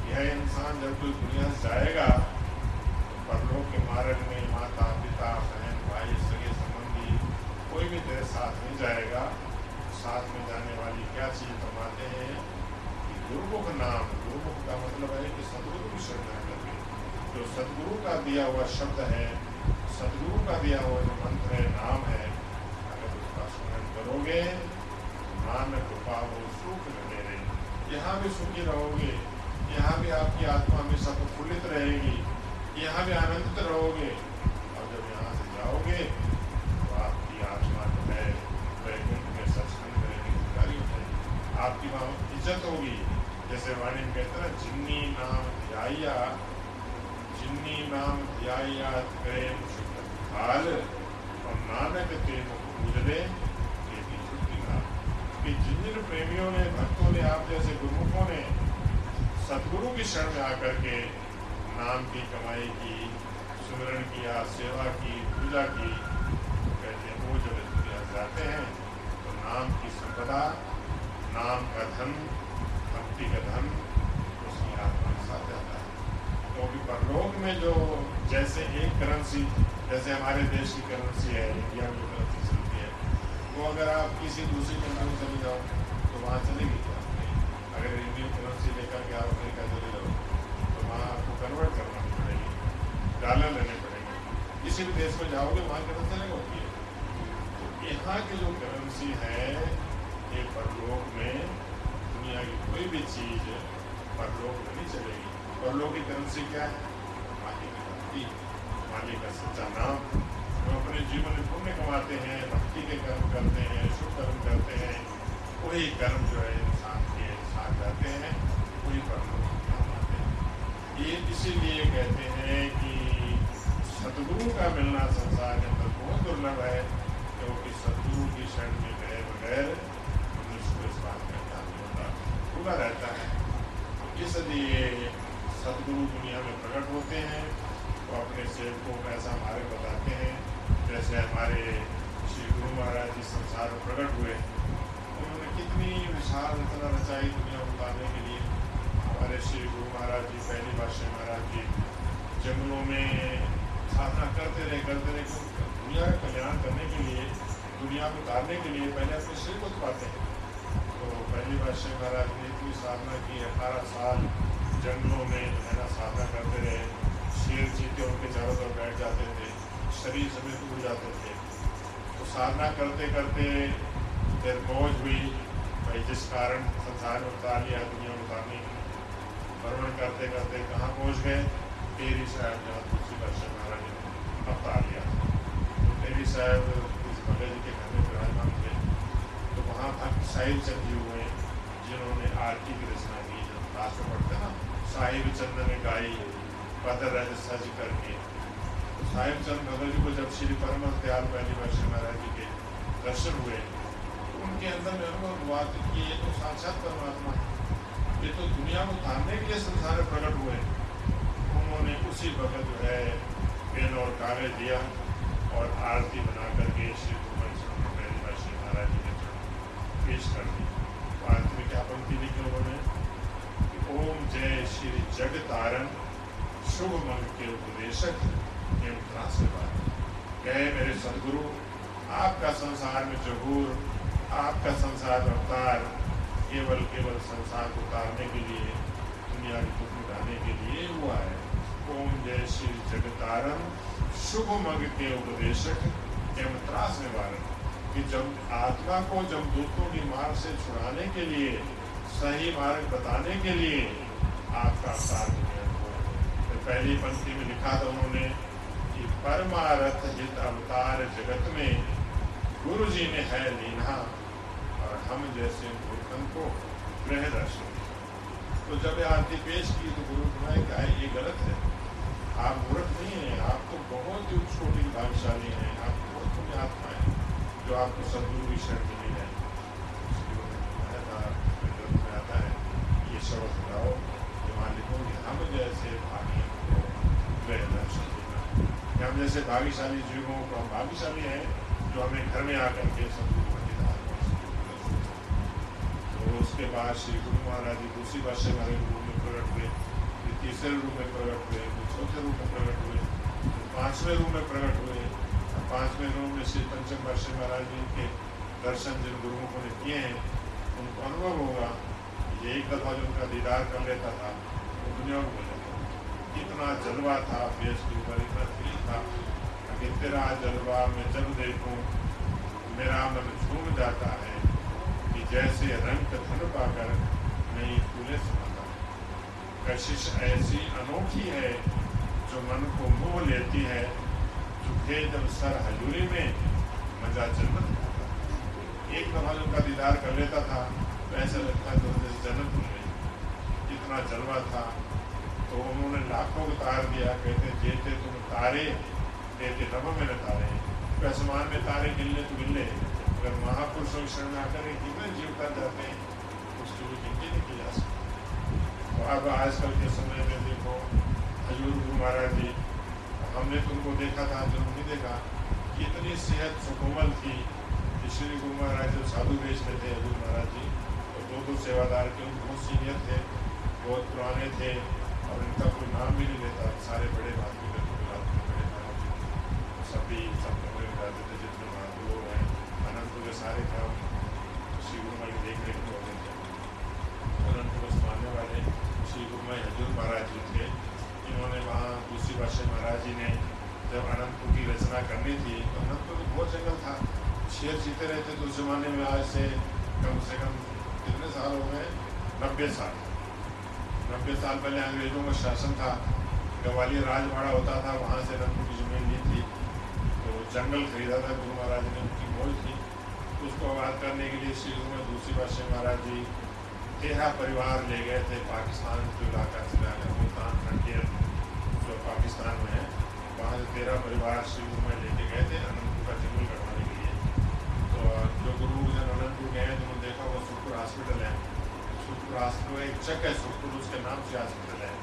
यह 0.09 0.31
इंसान 0.31 0.81
जब 0.81 0.99
कोई 1.01 1.11
दुनिया 1.21 1.49
से 1.49 1.67
जाएगा, 1.67 2.07
परलोक 3.27 3.71
के 3.71 3.83
मार्ग 3.88 4.27
में 4.29 4.51
माता 4.53 4.88
पिता 5.01 5.33
बहन 5.49 5.75
भाई 5.89 6.15
सगे 6.21 6.53
संबंधी 6.53 7.09
भी 7.89 8.00
तेरे 8.08 8.25
साथ 8.31 8.58
में 8.63 8.74
जाएगा। 8.79 9.22
साथ 10.00 10.25
में 10.31 10.41
जाने 10.48 10.74
वाली 10.79 11.05
क्या 11.13 11.27
चीज़ 11.38 11.53
कमाते 11.62 12.10
हैं 12.10 12.34
कि 13.05 13.15
गुरुमुख 13.29 13.72
नाम 13.77 14.12
गुरुमुख 14.19 14.60
का 14.67 14.75
मतलब 14.81 15.15
है 15.15 15.31
कि 15.38 15.46
सदगुरु 15.48 15.89
की 15.93 16.01
श्रद्धा 16.08 16.38
करके। 16.43 16.75
जो 17.31 17.48
सदगुरु 17.55 17.98
का 18.03 18.13
दिया 18.27 18.46
हुआ 18.50 18.67
शब्द 18.75 19.01
है 19.13 19.25
सदगुरु 19.98 20.43
का 20.48 20.60
दिया 20.63 20.84
हुआ 20.84 21.01
जो 21.08 21.17
मंत्र 21.24 21.50
है 21.55 21.65
नाम 21.74 22.05
है 22.12 22.22
अगर 22.93 23.17
उसका 23.17 23.50
स्मरण 23.55 23.89
करोगे 23.98 24.39
मान 25.41 25.75
कृपा 25.89 26.22
वो 26.29 26.46
सुख 26.62 26.88
मेरे। 27.10 27.38
यहाँ 27.96 28.15
भी 28.24 28.29
सुखी 28.39 28.65
रहोगे 28.65 29.13
यहाँ 29.74 30.00
भी 30.01 30.10
आपकी 30.17 30.46
आत्मा 30.53 30.79
हमेशा 30.79 31.19
प्रफुल्लित 31.19 31.65
रहेगी 31.74 32.17
यहाँ 32.84 33.05
भी 33.05 33.13
आनंदित 33.19 33.63
रहोगे। 33.67 34.12
इज़्ज़त 42.39 42.65
होगी 42.65 42.97
जैसे 43.47 43.73
वाणी 43.75 44.02
में 44.02 44.13
कहते 44.15 44.41
हैं 44.41 44.52
जिन्नी 44.60 44.99
नाम 45.13 45.47
ध्याया 45.62 46.13
जिन्नी 47.39 47.75
नाम 47.89 48.21
ध्याया 48.36 48.91
प्रेम 49.15 49.58
हाल 50.30 50.69
और 50.69 51.58
नानक 51.63 52.13
के 52.28 52.38
पूजने 52.52 53.17
भी 54.06 54.21
का 54.62 54.78
जिन 55.47 55.84
जिन 55.84 55.99
प्रेमियों 56.06 56.47
ने 56.52 56.63
भक्तों 56.78 57.12
ने 57.12 57.28
आप 57.32 57.52
जैसे 57.52 57.75
गुरुमुखों 57.82 58.25
ने 58.30 58.39
सदगुरु 59.43 59.93
की 59.97 60.08
शरण 60.08 60.34
में 60.34 60.41
आकर 60.43 60.82
के 60.82 60.97
नाम 61.75 62.10
की 62.13 62.25
कमाई 62.32 62.71
की 62.80 62.97
सुमरण 63.67 64.10
किया 64.15 64.41
सेवा 64.56 64.89
की 64.97 65.19
पूजा 65.34 65.67
की 65.75 65.91
कहते 65.91 67.06
हैं 67.06 67.21
वो 67.21 67.38
जब 67.43 67.62
जाते 68.10 68.49
हैं 68.49 68.65
तो 69.21 69.39
नाम 69.39 69.80
की 69.82 69.95
संपदा 69.95 70.43
नाम 71.33 71.65
का 71.73 71.83
धन, 71.95 72.11
भक्ति 72.91 73.25
का 73.31 73.39
धन 73.47 73.65
उसकी 74.49 74.71
आत्मा 74.83 75.11
के 75.11 75.25
साथ 75.25 75.41
जाता 75.49 75.73
है। 75.79 75.87
क्योंकि 76.53 76.79
तो 76.79 76.85
परलोक 76.87 77.35
में 77.43 77.53
जो 77.61 77.73
जैसे 78.31 78.61
एक 78.83 78.95
करेंसी 79.01 79.41
जैसे 79.89 80.11
हमारे 80.11 80.41
देश 80.53 80.73
की 80.77 80.81
करेंसी 80.89 81.35
है 81.35 81.43
इंडिया 81.51 81.89
में 81.91 81.99
जो 81.99 82.07
करेंसी 82.13 82.41
चलती 82.47 82.81
है, 82.81 82.89
वो 83.53 83.67
अगर 83.69 83.91
आप 83.91 84.17
किसी 84.21 84.45
दूसरी 84.49 84.75
कंट्री 84.81 85.05
में 85.09 85.17
चले 85.21 85.37
जाओ 85.43 85.59
तो 86.09 86.25
वहाँ 86.25 86.39
चलेगी 86.47 86.79
क्या? 86.87 86.97
अगर 87.77 87.91
इंडियन 87.99 88.29
करेंसी 88.35 88.75
लेकर 88.77 89.05
के 89.09 89.15
आप 89.19 89.35
अमेरिका 89.35 89.67
चले 89.73 89.91
जाओ 89.93 90.07
तो 90.73 90.87
वहाँ 90.87 91.07
आपको 91.09 91.37
कन्वर्ट 91.41 91.77
करना 91.79 91.99
पड़ेगी 92.17 92.49
डॉलर 93.21 93.53
लेने 93.57 93.77
पड़ेंगे। 93.83 94.17
किसी 94.63 94.83
भी 94.83 94.93
देश 94.93 95.21
में 95.21 95.29
जाओगे, 95.31 95.61
वहाँ 95.69 95.81
करेंसी 95.89 96.15
चलेगा 96.15 96.33
होती 96.33 96.55
है। 96.59 96.67
तो 97.59 97.63
यहाँ 97.91 98.19
की 98.27 98.41
जो 98.41 98.51
करेंसी 98.63 99.09
है 99.23 99.47
ये 100.33 100.43
परलोक 100.55 101.03
में 101.15 101.33
दुनिया 102.13 102.43
की 102.43 102.55
कोई 102.65 102.87
भी 102.93 103.01
चीज़ 103.13 103.45
परलोक 104.17 104.55
में 104.65 104.73
नहीं 104.75 104.89
चलेगी। 104.93 105.29
परलोक 105.61 105.93
की 105.93 106.01
करेंसी 106.09 106.41
क्या 106.51 106.65
है? 106.65 106.87
मालिक 108.91 109.21
का 109.23 109.29
सच्चा 109.37 109.65
नाम। 109.69 109.97
जो 110.59 110.71
अपने 110.77 111.01
जीवन 111.09 111.35
में 111.37 111.45
पुण्य 111.49 111.71
कमाते 111.71 112.15
हैं, 112.21 112.37
भक्ति 112.51 112.81
के 112.81 112.95
कर्म 113.03 113.27
करते 113.33 113.65
हैं, 113.71 113.83
शुभ 113.97 114.15
कर्म 114.17 114.37
करते 114.45 114.79
हैं। 114.79 114.95
वही 115.63 115.85
कर्म 115.99 116.25
जो 116.31 116.39
है 116.39 116.53
इंसान 116.59 117.03
के 117.11 117.27
साथ 117.51 117.71
जाते 117.81 118.09
हैं, 118.15 118.31
वही 118.85 119.01
कर्म 119.09 119.27
कमाते 119.67 120.17
हैं। 120.21 120.33
ये 120.99 121.11
इसीलिए 121.33 121.85
कहते 121.85 122.25
हैं 122.39 122.63
कि 122.77 122.93
सदगुरु 123.93 124.49
का 124.57 124.69
मिलना 124.75 125.05
संसार 125.11 125.59
के 125.59 125.67
अंदर 125.67 125.93
बहुत 126.01 126.27
दुर्लभ 126.27 126.59
है, 126.61 126.81
क्योंकि 127.39 127.71
सदगुरु 127.81 128.25
की 128.35 128.47
शरण 128.55 128.73
में 128.83 128.93
गए 129.01 129.21
बगैर 129.29 129.67
मनुष्य 130.35 130.71
को 130.73 130.89
इस 130.89 130.97
बात 131.05 131.21
का 131.29 131.37
ज्ञान 131.47 131.63
नहीं 131.69 131.81
होता 131.83 132.05
पूरा 132.53 132.73
रहता 132.83 133.13
है 133.19 133.27
इसलिए 134.23 134.81
सदगुरु 135.59 136.03
दुनिया 136.13 136.39
होते 137.10 137.22
हैं 137.26 137.45
तो 138.06 138.17
अपने 138.22 138.43
सेवकों 138.54 138.95
को 139.02 139.10
ऐसा 139.10 139.32
हमारे 139.34 139.62
बताते 139.69 140.17
हैं, 140.17 140.34
जैसे 140.89 141.15
हमारे 141.19 141.62
श्री 142.30 142.43
गुरु 142.50 142.69
महाराज 142.74 143.10
जी 143.15 143.24
संसार 143.30 143.72
में 143.72 143.80
प्रकट 143.86 144.13
हुए 144.17 144.36
उन्होंने 145.22 145.48
कितनी 145.58 145.89
विशाल 146.10 146.54
रचना 146.60 146.91
रचाई 146.95 147.32
दुनिया 147.38 147.62
को 147.62 147.74
उतारने 147.74 148.12
के 148.13 148.22
लिए। 148.28 148.41
हमारे 149.08 149.39
श्री 149.48 149.62
गुरु 149.72 149.88
महाराज 149.95 150.28
जी, 150.30 150.38
पहली 150.50 150.76
बादशाह 150.82 151.10
महाराज 151.15 151.50
जी 151.54 151.63
जंगलों 152.45 152.84
में 152.91 153.08
साधना 153.95 154.30
करते 154.38 154.69
रहे 154.69 154.80
करते 154.86 155.17
रहे, 155.17 155.26
दुनिया 155.80 156.06
का 156.06 156.15
कल्याण 156.28 156.62
करने 156.67 156.86
के 156.93 157.08
लिए, 157.10 157.26
दुनिया 157.82 158.12
को 158.13 158.24
उतारने 158.24 158.62
के 158.62 158.76
लिए 158.78 158.91
पहले 159.00 159.17
अपने 159.22 159.39
शरीर 159.41 159.60
को 159.65 159.74
पाते 159.82 160.13
हैं। 160.13 160.30
तो 160.93 161.10
पहली 161.34 161.58
बादशाह 161.65 162.00
महाराज 162.00 162.32
ने 162.38 162.48
इतनी 162.54 162.80
साधना 162.86 163.19
की, 163.26 163.43
अठारह 163.50 163.91
साल 163.98 164.32
जंगलों 164.84 165.24
में 165.30 165.43
जो 165.54 165.62
है 165.63 165.78
ना 165.78 165.86
साधना 165.93 166.26
करते 166.34 166.65
रहे। 166.65 166.98
शेर 167.49 167.69
चीते 167.77 168.03
उनके 168.05 168.27
चारों 168.33 168.55
तरफ़ 168.57 168.73
बैठ 168.77 168.97
जाते 168.97 169.27
थे, 169.35 169.45
शरीर 169.99 170.27
समेत 170.33 170.65
उड़ 170.65 170.81
जाते 170.81 171.13
थे। 171.19 171.31
तो 172.17 172.25
साधना 172.31 172.67
करते 172.79 173.07
करते 173.13 173.45
फिर 174.43 174.59
मौज 174.65 174.99
हुई, 175.01 175.21
भाई 175.85 176.03
जिस 176.09 176.25
कारण 176.33 176.67
संसार 176.83 177.17
में 177.21 177.29
उतार 177.29 177.65
लिया, 177.65 177.79
दुनिया 177.93 178.12
में 178.12 178.21
उतारने 178.25 178.59
भ्रमण 179.62 179.97
करते 180.01 180.27
करते 180.33 180.59
कहाँ 180.67 180.89
पहुँच 180.99 181.23
गए? 181.23 181.41
तेरी 181.99 182.25
साहब 182.33 182.62
जहाँ 182.65 182.83
तुलसी 182.89 183.17
दर्शन 183.21 183.55
महाराज 183.55 183.81
ने 183.85 183.93
अवतार 184.51 184.85
लिया 184.89 185.01
तो 185.79 185.95
तेरी 186.03 186.25
साहब 186.33 186.69
इस 187.12 187.23
भगत 187.25 187.55
जी 187.55 187.59
के 187.65 187.71
घर 187.71 187.89
में 187.95 188.03
विराजमान 188.09 188.51
थे। 188.59 188.75
तो 189.55 189.65
वहाँ 189.71 189.89
भक्त 189.97 190.21
साहिब 190.33 190.62
चंद 190.67 190.85
जी 190.89 190.99
हुए, 190.99 191.25
जिन्होंने 191.89 192.29
आरती 192.45 192.77
की 192.79 192.91
रचना 192.91 193.25
की। 193.27 193.41
लास्ट 193.73 193.99
में 193.99 194.07
पढ़ते 194.12 194.39
ना, 194.43 194.53
साहिब 194.93 195.33
चंद 195.41 195.65
ने 195.67 195.79
गाई 195.83 196.13
पदर 196.83 197.13
जी 197.61 197.71
करके। 197.77 198.13
साहिब 199.11 199.37
चंद 199.45 199.61
भगत 199.67 199.91
जी 199.93 200.01
को 200.03 200.11
जब 200.17 200.31
श्री 200.37 200.55
परम 200.61 200.83
दयाल 201.03 201.25
पहली 201.33 201.53
बार 201.59 201.69
श्री 201.75 201.87
महाराज 201.91 202.17
जी 202.23 202.29
के 202.37 202.45
दर्शन 203.05 203.39
हुए, 203.43 203.59
उनके 204.45 204.67
अंदर 204.69 204.93
में 204.99 205.07
अनुभव 205.07 205.33
हुआ 205.43 205.61
कि 205.71 206.01
ये 206.01 206.17
तो 206.19 206.31
साक्षात 206.39 206.75
परमात्मा 206.83 207.31
है। 207.37 207.47
ये 208.23 208.31
तो 208.37 208.47
दुनिया 208.55 208.81
को 208.85 208.93
तारने 209.03 209.37
के 209.37 209.45
लिए 209.47 209.59
संसार 209.61 210.01
में 210.01 210.07
प्रकट 210.09 210.33
हुए 210.39 210.57
उन्होंने 211.59 211.93
उसी 212.09 212.29
वक्त 212.37 212.57
जो 212.69 212.75
है 212.81 212.97
पेन 213.73 213.97
और 214.01 214.09
कागज़ 214.21 214.57
दिया 214.59 214.79
और 215.59 215.71
आरती 215.91 216.19
बना 216.27 216.47
करके 216.57 216.89
श्री 217.03 217.15
गुरु 217.23 217.47
श्री 218.41 218.53
महाराज 218.57 218.89
जी 218.93 218.99
के 219.05 219.13
पेश 220.07 220.27
कर 220.35 220.45
दी 220.51 220.67
आरती 221.33 221.57
में 221.57 221.69
क्या 221.69 221.81
पंक्ति 221.89 222.15
लिखी 222.23 222.45
उन्होंने? 222.49 222.75
ओम 223.95 224.27
जय 224.33 224.65
श्री 224.73 224.91
जग 225.17 225.33
तारण 225.49 225.85
शुभ 226.71 226.93
मन 227.05 227.23
के 227.38 227.47
उपदेशक 227.51 228.21
एवं 228.23 228.99
त्रासवाद 229.05 229.79
कहे 230.43 230.65
मेरे 230.73 230.93
सदगुरु 230.99 231.41
आपका 232.17 232.51
संसार 232.60 233.05
में 233.05 233.15
जहूर 233.25 233.71
आपका 234.39 234.73
संसार 234.84 235.27
अवतार 235.29 235.88
केवल 236.51 236.84
केवल 236.93 237.17
संसार 237.25 237.67
को 237.73 237.82
उतारने 237.82 238.27
के 238.36 238.43
लिए 238.45 238.77
दुनिया 239.32 239.62
की 239.63 239.73
दुख 239.79 239.97
मिटाने 239.97 240.38
के 240.45 240.55
लिए 240.62 240.86
हुआ 240.91 241.17
है 241.17 241.36
ओम 241.95 242.15
जय 242.25 242.45
श्री 242.53 242.71
जगतारण 242.91 243.67
शुभ 244.23 244.55
मग 244.67 244.88
के 244.97 245.12
उपदेशक 245.17 245.86
एवं 246.39 246.63
त्रास 246.65 247.01
निवारण 247.01 247.45
कि 247.93 248.08
जब 248.10 248.49
आत्मा 248.55 248.99
को 249.12 249.27
जब 249.29 249.53
दूतों 249.53 249.91
की 249.93 250.10
मार्ग 250.10 250.41
से 250.41 250.58
छुड़ाने 250.63 251.12
के 251.15 251.25
लिए 251.27 251.51
सही 252.15 252.58
मार्ग 252.58 252.91
बताने 252.91 253.39
के 253.43 253.62
लिए 253.62 253.86
आपका 254.58 254.97
तो 254.97 255.48
पहली 256.69 256.95
पंक्ति 257.03 257.32
में 257.34 257.45
लिखा 257.47 257.71
था 257.79 257.88
उन्होंने 257.89 258.25
कि 258.93 259.05
परमारथ 259.23 260.03
हित 260.17 260.38
अवतार 260.47 260.99
जगत 261.17 261.43
में 261.55 261.71
गुरु 262.65 262.86
जी 262.91 263.05
ने 263.13 263.21
है 263.32 263.39
लीना 263.55 263.95
और 264.84 264.93
हम 265.08 265.23
जैसे 265.36 265.73
मूर्खन 265.77 266.21
को 266.36 266.43
ग्रह 267.08 267.23
दर्शन 267.29 267.69
तो 268.67 268.77
जब 268.84 269.01
आरती 269.12 269.38
पेश 269.45 269.71
की 269.77 269.91
तो 269.91 270.01
गुरु 270.10 270.25
ने 270.41 270.62
कहा 270.69 270.84
ये 271.01 271.08
गलत 271.15 271.38
है। 271.45 271.55
आप 272.39 272.55
मूर्ख 272.65 272.89
नहीं 272.97 273.21
हैं। 273.21 273.39
आप 273.43 273.62
तो 273.69 273.77
बहुत 273.88 274.23
ही 274.32 274.38
छोटी 274.51 274.84
भाग्यशाली 274.95 275.49
हैं। 275.53 275.71
आप 275.88 275.95
बहुत 276.12 276.27
पुण्य 276.36 276.53
आत्मा 276.65 276.89
है 276.97 277.03
जो 277.67 277.71
आपको 277.75 278.01
सदगुरु 278.12 278.45
की 278.51 278.58
शरण 278.65 278.84
मिली 278.89 279.10
है 279.17 279.25
आता 282.19 282.36
है 282.39 282.51
ये 283.13 283.19
शब्द 283.29 283.53
लगाओ 283.60 283.91
जो 284.43 284.51
मालिकों 284.60 284.99
हम 285.25 285.38
जैसे 285.51 285.89
भाग्य 286.05 286.28
को 286.28 286.28
ग्रह 287.49 287.65
दर्शन 287.73 288.05
हम 289.01 289.19
जैसे 289.19 289.41
भाग्यशाली 289.45 290.01
जीवों 290.07 290.39
को 290.49 290.55
हम 290.55 290.67
भाग्यशाली 290.71 291.21
हैं, 291.25 291.43
जो 291.93 292.01
हमें 292.01 292.23
घर 292.31 292.43
में 292.47 292.55
आकर 292.63 292.89
के 292.97 293.05
तो 296.09 296.19
उसके 296.39 296.65
बाद 296.73 296.91
श्री 297.01 297.21
गुरु 297.25 297.39
महाराज 297.45 297.77
जी 297.81 297.88
दूसरी 297.95 298.21
बार 298.21 298.35
से 298.41 298.51
हमारे 298.51 298.75
रूप 298.79 299.01
में 299.07 299.15
प्रकट 299.19 299.51
हुए, 299.53 299.69
फिर 300.21 300.35
तीसरे 300.41 300.71
रूप 300.75 300.93
में 300.99 301.07
प्रकट 301.15 301.39
हुए, 301.49 301.62
फिर 301.73 301.85
चौथे 301.93 302.23
रूप 302.25 302.35
में 302.41 302.49
प्रकट 302.53 302.77
हुए, 302.85 302.99
फिर 303.41 303.65
पाँचवें 303.75 304.15
रूप 304.15 304.29
में 304.35 304.43
प्रकट 304.49 304.81
हुए। 304.83 305.01
पाँचवें 305.73 306.09
रूप 306.09 306.31
में 306.38 306.43
श्री 306.51 306.63
पंचम 306.73 306.99
वर्ष 307.07 307.27
महाराज 307.35 307.65
जी 307.71 307.81
के 307.95 308.07
दर्शन 308.63 309.03
जिन 309.03 309.15
गुरुओं 309.23 309.63
ने 309.65 309.71
किए 309.83 309.99
हैं, 310.05 310.15
उनको 310.79 311.07
अनुभव 311.09 311.33
होगा 311.43 311.69
ये 312.43 312.57
एक 312.59 312.69
दफ़ा 312.71 312.93
जो 312.93 313.07
उनका 313.07 313.25
दीदार 313.33 313.63
कर 313.71 313.88
लेता 313.88 314.12
था, 314.19 314.29
वो 314.81 314.97
दुनिया 314.99 315.23
को 315.29 315.48
इतना 316.37 316.67
जलवा 316.83 317.15
था 317.27 317.41
फेस 317.57 317.79
के 317.87 317.95
ऊपर 317.99 318.21
इतना 318.23 318.43
फील 318.55 318.77
था, 318.87 318.99
कि 319.79 319.89
तेरा 320.01 320.25
जलवा 320.41 320.79
मैं 320.93 321.07
जब 321.13 321.33
देखूँ, 321.37 321.77
मेरा 322.77 322.99
मन 323.11 323.31
झूम 323.39 323.65
जाता 323.77 324.09
है, 324.21 324.35
कि 325.11 325.25
जैसे 325.31 325.65
रंग 325.85 326.13
धन 326.13 326.45
पाकर 326.55 326.93
नहीं 327.55 327.77
फूले 327.87 328.17
समाता 328.25 328.63
कशिश 329.65 330.03
ऐसी 330.25 330.59
अनोखी 330.81 331.25
है, 331.29 331.51
जो 332.29 332.41
मन 332.43 332.61
को 332.77 332.87
मोह 332.97 333.19
लेती 333.27 333.61
है 333.65 333.83
झुके 334.63 334.99
जब 335.11 335.27
सर 335.35 335.55
हजूरी 335.67 336.07
में 336.09 336.27
मज़ा 337.01 337.25
जन्नत 337.37 337.67
एक 338.97 339.07
दफ़ा 339.13 339.33
जो 339.33 339.43
उनका 339.43 339.59
दीदार 339.65 339.95
कर 340.03 340.13
लेता 340.19 340.41
था 340.49 340.59
तो 341.09 341.15
ऐसा 341.23 341.39
लगता 341.39 341.71
है 341.71 341.79
तो 341.79 341.89
जन्नत 342.23 342.53
मिल 342.55 342.67
गई। 342.73 343.75
इतना 343.75 343.99
जलवा 344.11 344.37
था 344.51 344.63
तो 345.49 345.57
उन्होंने 345.57 345.99
लाखों 346.09 346.45
को 346.45 346.51
तार 346.51 346.85
दिया, 346.85 347.13
कहते 347.13 347.47
जेते 347.62 347.91
तुम 347.91 348.13
तारे 348.33 348.63
देते 349.39 349.65
तब 349.65 349.85
मेरे 349.99 350.13
तारे। 350.13 350.49
तो 350.99 351.07
आसमान 351.09 351.47
में 351.47 351.65
तारे 351.65 351.89
गिरने 351.89 352.21
तो 352.21 352.35
गिरने। 352.38 352.63
अगर 353.19 353.33
महापुरुषों 353.45 354.01
की 354.01 354.07
शरण 354.07 354.35
आकर 354.35 354.62
कितने 354.62 355.07
जीव 355.07 355.15
जीवता 355.15 355.43
जाते 355.43 355.83
हैं? 355.83 355.95
उसकी 356.63 356.83
वो 356.83 356.95
गिनती 357.03 357.31
नहीं 357.31 357.41
की 357.41 357.57
जा 357.57 357.71
सकती। 357.71 358.97
तो 358.97 359.09
अब 359.09 359.27
आजकल 359.27 359.71
के 359.71 359.89
समय 359.89 360.25
में 360.29 360.45
देखो, 360.45 360.75
हजूर 361.49 361.71
गुरु 361.71 361.97
महाराज 362.03 362.33
जी, 362.33 362.55
हमने 363.38 363.62
तुमको 363.62 363.91
देखा 363.91 364.27
था 364.27 364.45
नहीं 364.45 364.88
देखा। 364.88 365.21
कि 365.75 365.85
इतनी 365.85 366.15
सेहत 366.15 366.51
सुकोमल 366.51 367.09
थी 367.09 367.35
कि 368.01 368.09
श्री 368.09 368.38
गुरु 368.39 368.53
महाराज 368.62 368.95
जो 368.95 369.03
साधु 369.07 369.33
बेच 369.33 369.62
में 369.62 369.75
थे, 369.83 369.91
हजूर 369.91 370.15
महाराज 370.27 370.45
जी 370.45 370.65
तो 371.12 371.19
दो 371.29 371.45
दो 371.47 371.59
सेवादार 371.63 372.07
के 372.07 372.23
बहुत 372.23 372.63
सीनियर 372.63 372.93
थे, 372.93 373.17
बहुत 373.89 374.03
पुराने 374.03 374.49
थे। 374.59 374.98
और 375.29 375.43
इनका 375.47 375.69
कोई 375.77 375.89
नाम 375.93 376.09
भी 376.19 376.27
नहीं 376.29 376.39
लेता 376.43 376.69
सारे 376.87 377.07
बड़े 377.15 377.31
के 377.31 377.67
बड़े 377.73 378.67
सभी 379.91 380.21
सब 380.43 380.61
कमरे 380.63 380.87
में 380.89 380.97
जाते 381.01 381.21
थे 381.29 381.37
जितने 381.43 381.65
महात्मा 381.73 382.03
लोग 382.09 382.23
हैं 382.31 382.43
अनंतपुर 382.89 383.27
के 383.27 383.33
सारे 383.41 383.65
काम 383.73 383.97
गुरुमा 385.01 385.27
की 385.31 385.39
देख 385.45 385.59
में 385.65 385.73
होते 385.89 386.13
थे 386.21 386.31
अनंतपुर 387.49 387.97
मानने 388.05 388.31
वाले 388.37 388.61
श्री 389.11 389.25
गुरुमा 389.33 389.57
हजूर 389.65 389.91
महाराज 389.99 390.33
जी 390.33 390.41
थे 390.53 390.65
इन्होंने 391.31 391.59
वहाँ 391.67 391.91
दूसरी 392.11 392.39
बादशाह 392.39 392.71
महाराज 392.71 393.05
जी 393.07 393.15
ने 393.21 393.29
जब 393.91 394.09
अनंतपुर 394.15 394.55
की 394.57 394.65
रचना 394.71 395.01
करनी 395.11 395.35
थी 395.45 395.59
तो 395.73 395.83
अनंतपुर 395.83 396.23
में 396.23 396.35
बहुत 396.35 396.57
जंगल 396.57 396.81
था 396.85 396.95
शेर 397.59 397.79
जीते 397.85 398.11
रहते 398.13 398.39
तो 398.41 398.49
उस 398.49 398.57
जमाने 398.57 398.95
में 398.97 399.05
आज 399.11 399.23
से 399.35 399.45
कम 400.03 400.19
से 400.31 400.41
कम 400.41 400.59
कितने 401.05 401.31
साल 401.37 401.55
हो 401.59 401.63
गए 401.71 401.87
नब्बे 402.43 402.67
साल। 402.79 403.09
नब्बे 404.10 404.36
साल 404.41 404.58
पहले 404.62 404.80
अंग्रेज़ों 404.82 405.24
का 405.24 405.34
शासन 405.39 405.74
था। 405.80 405.89
ग्वालियर 406.63 407.04
राजवाड़ा 407.06 407.50
होता 407.50 407.74
था, 407.84 407.91
वहाँ 408.00 408.22
से 408.28 408.38
रंगपुर 408.38 408.65
की 408.69 408.76
ज़मीन 408.78 409.04
ली 409.10 409.19
थी। 409.26 409.41
तो 410.22 410.30
जंगल 410.54 410.86
खरीदा 410.93 411.17
था 411.26 411.36
गुरु 411.39 411.54
महाराज 411.58 411.84
ने, 411.88 412.00
उनकी 412.04 412.30
मौज 412.38 412.56
थी। 412.63 412.74
उसको 413.48 413.67
आबाद 413.72 414.00
करने 414.02 414.30
के 414.30 414.38
लिए 414.39 414.54
श्री 414.62 414.74
में 414.91 415.04
दूसरी 415.10 415.36
बादशाह 415.36 415.69
महाराज 415.74 416.00
जी 416.08 416.24
तेरह 417.02 417.30
परिवार 417.41 417.86
ले 417.91 418.00
गए 418.08 418.24
थे। 418.30 418.39
पाकिस्तान 418.48 419.06
जो 419.19 419.28
इलाका 419.28 419.62
है 419.84 420.10
मुल्तान 420.15 420.58
फ्रंटियर 420.63 421.06
जो 421.86 422.00
पाकिस्तान 422.08 422.58
में 422.63 422.74
है। 422.74 422.84
वहाँ 423.38 423.54
से 423.60 423.69
तेरह 423.78 424.02
परिवार 424.08 424.41
श्री 424.54 424.65
में 424.88 424.98
लेके 425.04 425.30
गए 425.30 425.45
थे 425.52 425.62
अनंतपुर 425.69 426.02
का 426.10 426.17
जंगल 426.24 426.50
कटवाने 426.50 426.84
के 426.89 426.95
लिए। 426.98 427.13
तो 427.93 428.00
जो 428.41 428.58
गुरु 428.60 428.91
जब 428.98 429.15
अनंतपुर 429.15 429.56
गए 429.56 429.80
तो 429.80 429.95
देखा 430.04 430.28
वो 430.34 430.43
सुखपुर 430.50 430.78
हॉस्पिटल 430.80 431.24
है। 431.28 431.32
सुखपुर 432.10 432.38
हॉस्पिटल 432.38 432.82
एक 432.84 432.95
चक 433.06 433.26
है 433.26 433.32
सुखपुर 433.39 433.74
उसके 433.80 433.98
नाम 434.04 434.22
से 434.28 434.36
हॉस्पिटल 434.36 434.80
है 434.82 434.93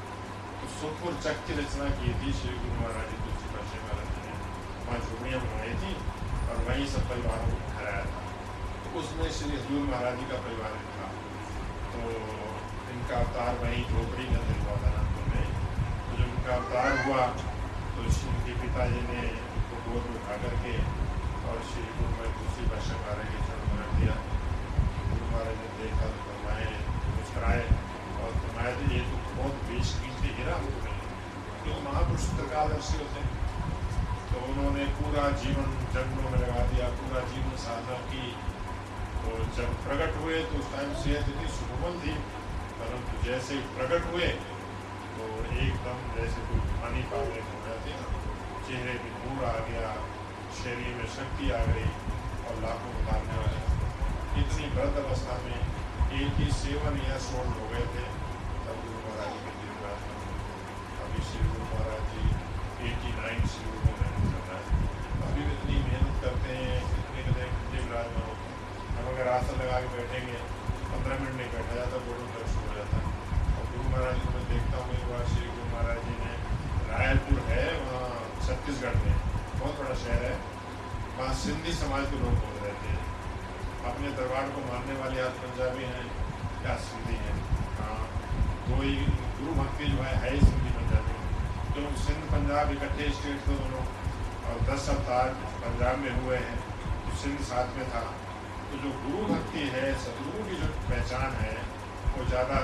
तो 0.55 0.69
सुखपुर 0.71 1.13
चक 1.25 1.37
की 1.47 1.53
रचना 1.59 1.85
की 1.99 2.09
थी 2.19 2.31
श्री 2.39 2.55
गुरु 2.55 2.73
महाराज 2.77 3.11
जी 3.11 3.19
तुलसी 3.19 3.51
पाशी 3.51 3.79
महाराज 3.83 4.09
जी 4.15 4.23
ने 4.23 4.33
वहाँ 4.79 4.97
झुपड़ियाँ 4.99 5.39
बनवाई 5.43 5.75
थी 5.83 5.91
और 6.47 6.59
वहीं 6.65 6.87
सब 6.93 7.07
परिवारों 7.11 7.47
को 7.51 7.59
ठहराया 7.67 8.01
था 8.07 8.23
तो 8.81 8.99
उसमें 9.01 9.29
श्री 9.37 9.51
हजूर 9.51 9.85
महाराज 9.91 10.19
जी 10.19 10.27
का 10.31 10.41
परिवार 10.47 10.75
था 10.89 11.07
तो 11.93 12.11
इनका 12.89 13.19
अवतार 13.19 13.61
वहीं 13.63 13.85
झोपड़ी 13.85 14.27
में 14.27 14.43
हुआ 14.43 14.75
था 14.83 14.91
नागपुर 14.97 15.31
में 15.31 15.47
तो 16.01 16.19
जब 16.19 16.27
इनका 16.27 16.55
अवतार 16.55 16.99
हुआ 17.05 17.25
तो 17.37 18.09
इनके 18.09 18.57
पिताजी 18.59 19.05
ने 19.07 19.23
उनको 19.53 19.81
गोद 19.87 20.11
में 20.11 20.19
उठा 20.19 20.37
करके 20.43 20.75
और 21.45 21.63
श्री 21.71 21.87
गुरु 21.87 22.11
महाराज 22.11 22.37
तुलसी 22.37 22.69
भाषा 22.75 22.99
महाराज 22.99 23.33
के 23.33 23.47
चरण 23.47 23.97
दिया 23.97 24.19
गुरु 25.07 25.25
महाराज 25.25 25.65
ने 25.65 25.73
देखा 25.79 26.13
तो 26.13 26.27
फरमाए 26.27 26.96
मुस्कराए 27.09 27.63
और 28.17 28.31
ये 28.91 29.01
तो 29.07 29.21
बहुत 29.31 29.63
प्रकादर्शी 32.37 32.97
होते 32.99 33.25
तो 34.29 34.43
उन्होंने 34.45 34.85
पूरा 34.95 35.29
जीवन 35.41 35.73
जंगलों 35.93 36.29
में 36.31 36.39
लगा 36.39 36.65
दिया 36.71 36.89
पूरा 36.97 37.21
जीवन 37.31 37.55
की 38.11 38.25
तो 39.21 39.37
जब 39.55 39.77
प्रकट 39.83 40.17
हुए 40.21 40.41
तो 40.49 40.59
उस 40.59 40.71
टाइम 40.73 40.93
सेहत 41.03 41.29
इतनी 41.29 41.53
थी 42.01 42.17
परंतु 42.77 43.23
जैसे 43.23 43.59
प्रकट 43.73 44.11
हुए 44.11 44.27
तो 45.13 45.29
एकदम 45.61 46.03
जैसे 46.15 46.45
पानी 46.75 47.03
जाती 47.67 47.95
चेहरे 48.67 48.93
नूर 49.05 49.45
आ 49.45 49.55
गया 49.67 49.95
शरीर 50.57 50.93
में 50.95 51.07
शक्ति 51.13 51.49
आ 51.53 51.63
गई 51.67 51.89
और 52.43 52.61
लाखों 52.61 52.93
को 52.93 53.03
मारने 53.05 53.39
वाले 53.39 53.65
इतनी 54.41 54.69
वृद्ध 54.75 54.95
अवस्था 54.97 55.37
में 55.45 55.66
एटी 56.17 56.47
सेवन 56.59 56.95
या 57.07 57.17
सोल्ड 57.23 57.57
हो 57.61 57.65
गए 57.71 57.85
थे 57.93 58.03
तब 58.65 58.77
गुरु 58.83 58.99
महाराज 59.01 59.33
के 59.45 59.51
लिए 59.57 59.73
प्रार्थना 59.79 60.15
अभी 61.05 61.25
श्री 61.29 61.41
गुरु 61.49 61.65
महाराज 61.71 62.03
जी 62.13 62.23
एटी 62.89 63.11
नाइन 63.17 63.41
से 63.55 63.65
उन्होंने 63.71 64.07
करना 64.13 64.57
है 64.61 64.79
अभी 65.27 65.43
इतनी 65.55 65.75
मेहनत 65.87 66.15
करते 66.23 66.55
हैं 66.61 66.79
इतनी 67.01 67.25
कितने 67.27 67.45
विराजमान 67.73 68.25
होते 68.29 68.45
हैं 68.45 68.55
हम 68.97 69.11
अगर 69.13 69.27
आसन 69.33 69.61
लगा 69.61 69.79
के 69.81 69.89
बैठेंगे, 69.95 70.37
पंद्रह 70.91 71.19
मिनट 71.21 71.35
नहीं 71.39 71.51
बैठा 71.55 71.75
जाता 71.75 71.99
गोडो 72.05 72.25
दर्श 72.35 72.55
हो 72.59 72.67
जाता 72.75 73.01
है। 73.01 73.09
और 73.57 73.65
गुरु 73.71 73.83
महाराज 73.89 74.17
को 74.23 74.31
मैं 74.35 74.43
देखता 74.51 74.81
हूँ 74.81 74.95
एक 74.97 75.05
बार 75.11 75.25
श्री 75.33 75.45
गुरु 75.49 75.67
महाराज 75.73 75.99
जी 76.07 76.15
ने 76.23 76.33
रायलपुर 76.91 77.39
है, 77.49 77.65
वहाँ 77.83 78.09
छत्तीसगढ़ 78.47 78.97
में। 79.03 79.15
बहुत 79.59 79.79
बड़ा 79.79 79.95
शहर 80.03 80.23
है। 80.23 80.33
वहाँ 81.19 81.33
सिंधी 81.43 81.73
समाज 81.81 82.09
के 82.11 82.23
लोग 82.23 82.33
बोल 82.41 82.57
रहे 82.63 82.75
थे। 82.81 82.95
अपने 83.87 84.09
दरबार 84.15 84.49
को 84.53 84.61
मानने 84.63 84.95
वाले 84.99 85.21
आज 85.21 85.35
पंजाबी 85.41 85.83
हैं 85.91 86.05
या 86.63 86.75
सिंधी 86.85 87.17
हैं? 87.23 87.35
हाँ 87.77 87.99
कोई 88.67 88.93
गुरु 89.37 89.53
भक्ति 89.55 89.85
जो 89.87 90.03
है 90.03 90.15
है 90.23 90.31
ही 90.33 90.39
सिंधी 90.41 90.71
पंजाबी 90.77 91.15
तो 91.75 91.81
सिंध 92.03 92.23
पंजाब 92.31 92.71
इकट्ठे 92.71 93.09
स्टेट 93.15 93.47
थे 93.47 93.55
दोनों, 93.57 93.83
और 94.47 94.61
दस 94.69 94.89
अवतार 94.89 95.33
पंजाब 95.63 95.99
में 95.99 96.13
हुए 96.21 96.37
हैं 96.45 96.57
तो 97.03 97.15
सिंध 97.17 97.39
साथ 97.49 97.75
में 97.77 97.89
था। 97.89 98.03
तो 98.69 98.77
जो 98.83 98.89
गुरु 99.01 99.25
भक्ति 99.27 99.65
है 99.73 99.83
सतगुरु 100.03 100.45
की 100.45 100.55
जो 100.61 100.67
पहचान 100.87 101.35
है, 101.41 101.51
वो 102.13 102.25
ज़्यादा 102.29 102.57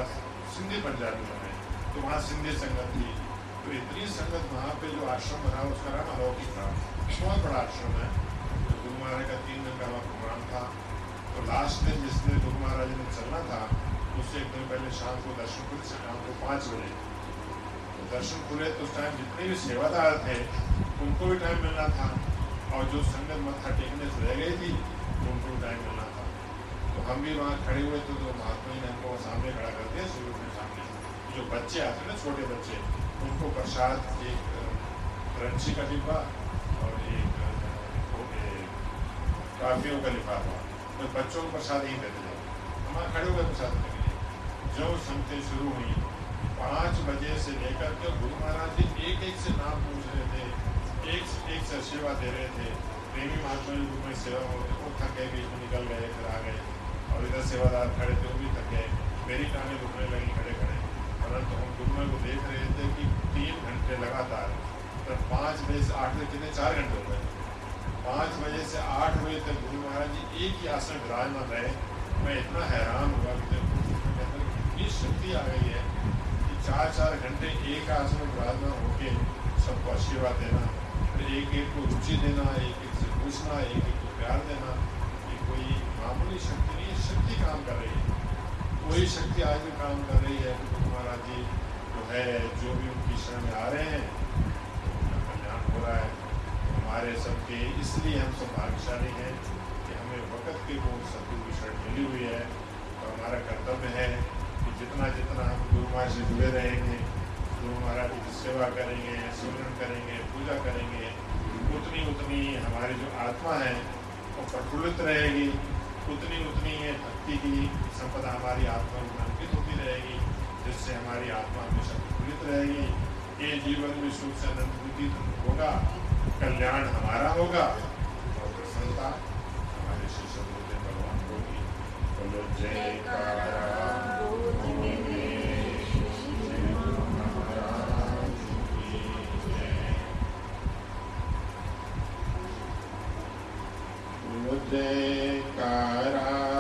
सिंधी 0.56 0.82
पंजाबी 0.86 1.28
में 1.28 1.38
है। 1.44 1.52
तो 1.94 2.02
वहाँ 2.02 2.20
सिंधी 2.24 2.56
संगत 2.64 2.96
थी। 2.96 3.12
तो 3.66 3.72
इतनी 3.74 4.08
संगत 4.14 4.50
वहाँ 4.54 4.74
पे 4.82 4.90
जो 4.96 5.06
आश्रम 5.10 5.44
बना, 5.44 5.62
उसका 5.72 5.94
नाम 5.96 6.10
अलौकिक 6.16 6.50
था। 6.58 6.66
बहुत 7.12 7.44
बड़ा 7.46 7.60
आश्रम 7.60 7.94
है। 8.00 8.10
तो 8.66 8.82
गुरु 8.82 8.96
महाराज 9.04 9.30
का 9.30 9.38
तीन 9.46 9.64
दिन 9.66 9.80
का 9.80 9.88
वहाँ 9.88 10.04
प्रोग्राम 10.10 10.42
था। 10.50 10.64
तो 11.34 11.42
लास्ट 11.44 11.84
दिन 11.86 12.02
जिस 12.02 12.18
दिन 12.24 12.40
गुरु 12.42 12.58
महाराज 12.60 12.90
ने 12.94 13.06
चलना 13.14 13.38
था 13.46 13.60
उससे 14.22 14.38
एक 14.40 14.50
दिन 14.54 14.66
पहले 14.72 14.90
शाम 14.98 15.16
को 15.22 15.32
दर्शन 15.38 15.64
खुले 15.70 15.86
शाम 15.92 16.18
को 16.26 16.34
पाँच 16.42 16.68
बजे 16.72 16.90
तो 17.94 18.04
दर्शन 18.12 18.44
खुले 18.50 18.68
तो 18.74 18.84
उस 18.86 18.92
टाइम 18.98 19.16
जितने 19.20 19.48
भी 19.50 19.56
सेवादार 19.62 20.18
थे 20.26 20.36
उनको 21.06 21.30
भी 21.32 21.38
टाइम 21.44 21.64
मिलना 21.64 21.88
था 21.96 22.10
और 22.74 22.86
जो 22.92 23.02
संगत 23.08 23.42
मत्था 23.46 23.72
टेकने 23.80 24.10
से 24.14 24.26
रह 24.26 24.42
गई 24.42 24.58
थी 24.60 24.70
उनको 24.74 25.48
भी 25.48 25.62
टाइम 25.64 25.80
मिलना 25.86 26.06
था 26.12 26.26
तो 26.92 27.06
हम 27.08 27.26
भी 27.26 27.34
वहाँ 27.36 27.56
खड़े 27.64 27.82
हुए 27.82 28.02
थे 28.02 28.18
तो 28.20 28.36
महात्मा 28.36 28.74
जी 28.74 28.82
ने 28.82 28.88
हमको 28.88 29.16
सामने 29.24 29.54
खड़ा 29.54 29.72
कर 29.72 29.90
दिया 29.94 30.06
सूर्य 30.12 30.36
के 30.38 30.52
सामने 30.58 30.86
जो 31.36 31.48
बच्चे 31.52 31.80
आते 31.86 32.08
ना 32.08 32.20
छोटे 32.26 32.52
बच्चे 32.52 32.84
उनको 33.24 33.50
प्रसाद 33.56 34.28
एक 34.28 34.52
क्रंची 35.34 35.74
का 35.76 35.88
डिब्बा 35.90 36.20
और 36.82 37.02
एक 37.16 37.42
काफियों 39.58 40.00
का 40.02 40.14
लिफाफा 40.14 40.73
तो 40.98 41.08
बच्चों 41.14 41.42
को 41.44 41.50
प्रसाद 41.52 41.86
ही 41.86 41.96
देते 42.02 42.24
जाओ 42.24 42.38
हम 42.88 43.14
खड़े 43.14 43.30
हुए 43.30 43.44
प्रसाद 43.44 43.74
के 43.84 43.90
लिए। 43.94 44.12
जो 44.76 44.90
संगतें 45.06 45.42
शुरू 45.48 45.70
हुई, 45.78 45.94
पाँच 46.60 47.00
बजे 47.08 47.38
से 47.44 47.52
लेकर 47.64 47.96
के 48.02 48.12
गुरु 48.20 48.36
महाराज 48.36 48.78
जी 48.78 48.86
एक 49.12 49.24
एक 49.30 49.40
से 49.46 49.56
नाम 49.58 49.82
पूछ 49.86 50.06
रहे 50.12 50.26
थे, 50.34 50.46
एक 51.16 51.26
से 51.32 51.56
एक 51.56 51.64
से 51.72 51.82
सेवा 51.90 52.14
दे 52.22 52.30
रहे 52.36 52.48
थे। 52.58 52.68
प्रेमी 53.14 53.42
महात्मा 53.44 53.76
जी 53.76 53.98
में 54.06 54.16
सेवा 54.22 54.40
होते 54.52 54.78
वो 54.84 54.92
थक 55.00 55.20
बीच 55.34 55.50
में 55.50 55.60
निकल 55.64 55.84
गए, 55.92 56.08
फिर 56.14 56.28
आ 56.28 56.40
गए। 56.46 56.62
और 57.14 57.26
इधर 57.26 57.44
सेवादार 57.48 57.94
खड़े 57.98 58.16
थे, 58.16 58.28
वो 58.28 58.40
भी 58.40 58.48
थक 58.56 58.72
गए। 58.72 58.88
मेरी 59.28 59.46
टांगें 59.54 59.78
रुकने 59.82 60.06
लगी, 60.14 60.32
खड़े 60.38 60.54
खड़े। 60.62 60.78
परंतु 61.24 61.60
हम 61.60 61.76
गुरुमा 61.78 62.06
को 62.14 62.18
देख 62.24 62.48
रहे 62.48 62.66
थे 62.78 62.88
कि 62.96 63.04
तीन 63.36 63.62
घंटे 63.68 63.98
लगातार 64.06 64.56
तो 65.06 65.16
पाँच 65.30 65.62
बजे 65.68 65.84
से 65.84 65.94
आठ 65.94 66.16
बजे, 66.16 66.26
कितने 66.32 66.50
चार 66.54 66.74
घंटे 66.74 66.96
हो 66.98 67.04
गए। 67.10 67.22
पाँच 68.06 68.32
बजे 68.40 68.64
से 68.70 68.80
आठ 68.94 69.14
बजे 69.24 69.40
तक 69.44 69.60
गुरु 69.64 69.82
महाराज 69.82 70.10
जी 70.14 70.46
एक 70.46 70.56
ही 70.62 70.68
आसन 70.72 70.98
विराजमान 71.04 71.46
रहे। 71.52 71.70
मैं 72.24 72.34
इतना 72.40 72.64
हैरान 72.72 73.14
हुआ 73.14 73.34
कि 73.42 73.60
इतनी 74.24 74.88
शक्ति 74.96 75.30
आ 75.34 75.44
गई 75.46 75.70
है 75.70 75.84
कि 76.42 76.58
चार 76.66 76.92
चार 76.98 77.16
घंटे 77.28 77.52
एक 77.76 77.90
आसन 77.98 78.20
में 78.20 78.34
विराजमान 78.34 78.74
होके 78.82 79.12
सबको 79.66 79.92
आशीर्वाद 79.92 80.36
देना, 80.44 80.64
फिर 81.14 81.32
एक 81.38 81.54
एक 81.60 81.70
को 81.76 81.86
रुचि 81.86 82.18
देना 82.24 82.48
एक 82.62 82.84
एक 82.88 82.98
से 83.02 83.08
पूछना 83.20 83.60
एक 83.68 83.84
एक 83.84 84.02
को 84.02 84.10
प्यार 84.18 84.44
देना, 84.50 84.74
ये 85.30 85.38
कोई 85.46 85.68
मामूली 86.00 86.40
शक्ति 86.48 86.76
नहीं 86.76 86.88
है, 86.88 86.98
शक्ति 87.06 87.40
काम 87.44 87.64
कर 87.70 87.80
रही 87.84 87.94
है। 88.00 88.04
वही 88.90 89.06
शक्ति 89.14 89.48
आज 89.52 89.62
भी 89.68 89.72
काम 89.84 90.04
कर 90.10 90.20
रही 90.26 90.38
है 90.44 90.58
गुरु 90.66 90.90
महाराज 90.90 91.24
जी 91.30 91.40
जो 91.94 92.02
है, 92.12 92.26
जो 92.64 92.76
भी 92.82 92.92
उनकी 92.96 93.22
शरण 93.24 93.48
में 93.48 93.56
आ 93.62 93.68
रहे 93.70 93.88
हैं, 93.94 94.04
उनका 94.92 95.24
कल्याण 95.30 95.72
हो 95.72 95.86
रहा 95.86 95.96
है। 95.96 96.23
हमारे 96.94 97.14
सबके, 97.22 97.60
इसलिए 97.82 98.18
हम 98.22 98.34
सब 98.40 98.50
भाग्यशाली 98.56 99.12
हैं 99.14 99.30
कि 99.86 99.94
हमें 100.00 100.26
वक़्त 100.34 100.58
की 100.66 100.76
वो 100.82 100.92
सतगुरु 101.14 101.46
की 101.46 101.54
शरण 101.60 101.80
मिली 101.86 102.04
हुई 102.10 102.28
है। 102.32 102.42
तो 102.98 103.08
हमारा 103.14 103.40
कर्तव्य 103.48 103.90
है 103.94 104.06
कि 104.60 104.74
जितना 104.82 105.08
जितना 105.16 105.48
हम 105.48 105.64
गुरु 105.72 105.86
महाराज 105.86 106.12
से 106.18 106.28
जुड़े 106.28 106.50
रहेंगे, 106.58 106.98
गुरु 107.62 107.80
महाराज 107.86 108.14
की 108.26 108.36
सेवा 108.36 108.68
करेंगे 108.76 109.16
सुमरण 109.40 109.74
करेंगे, 109.82 110.20
पूजा 110.36 110.60
करेंगे, 110.68 111.10
उतनी 111.80 112.06
उतनी 112.12 112.44
हमारी 112.68 113.00
जो 113.02 113.10
आत्मा 113.26 113.58
है, 113.64 113.74
वो 114.38 114.48
प्रफुल्लित 114.54 115.04
रहेगी। 115.10 115.50
उतनी 116.14 116.46
उतनी 116.46 116.78
ये 116.84 116.94
भक्ति 117.02 117.42
की 117.44 117.56
संपदा 118.04 118.38
हमारी 118.38 118.72
आत्मा 118.76 119.04
में 119.10 119.26
अंकित 119.26 119.58
होती 119.58 119.82
रहेगी, 119.82 120.22
जिससे 120.68 121.02
हमारी 121.02 121.36
आत्मा 121.42 121.68
हमेशा 121.68 122.00
प्रफुल्लित 122.06 122.48
रहेगी। 122.54 122.88
ये 123.44 123.60
जीवन 123.68 124.02
में 124.02 124.10
सुख 124.22 124.42
से 124.44 124.56
अनुभूति 124.56 125.12
होगा। 125.44 125.74
कल्याण 126.42 126.86
हमारा 126.96 127.30
होगा। 127.40 127.66
और 127.66 128.48
प्रसन्नता 128.56 129.08
हमारे 129.74 130.08
शिष्य 130.16 130.42
भगवान 130.86 131.20
होगी 131.30 131.60
बोलो 132.18 132.42
जय 132.60 132.74
जयकारा 144.72 146.53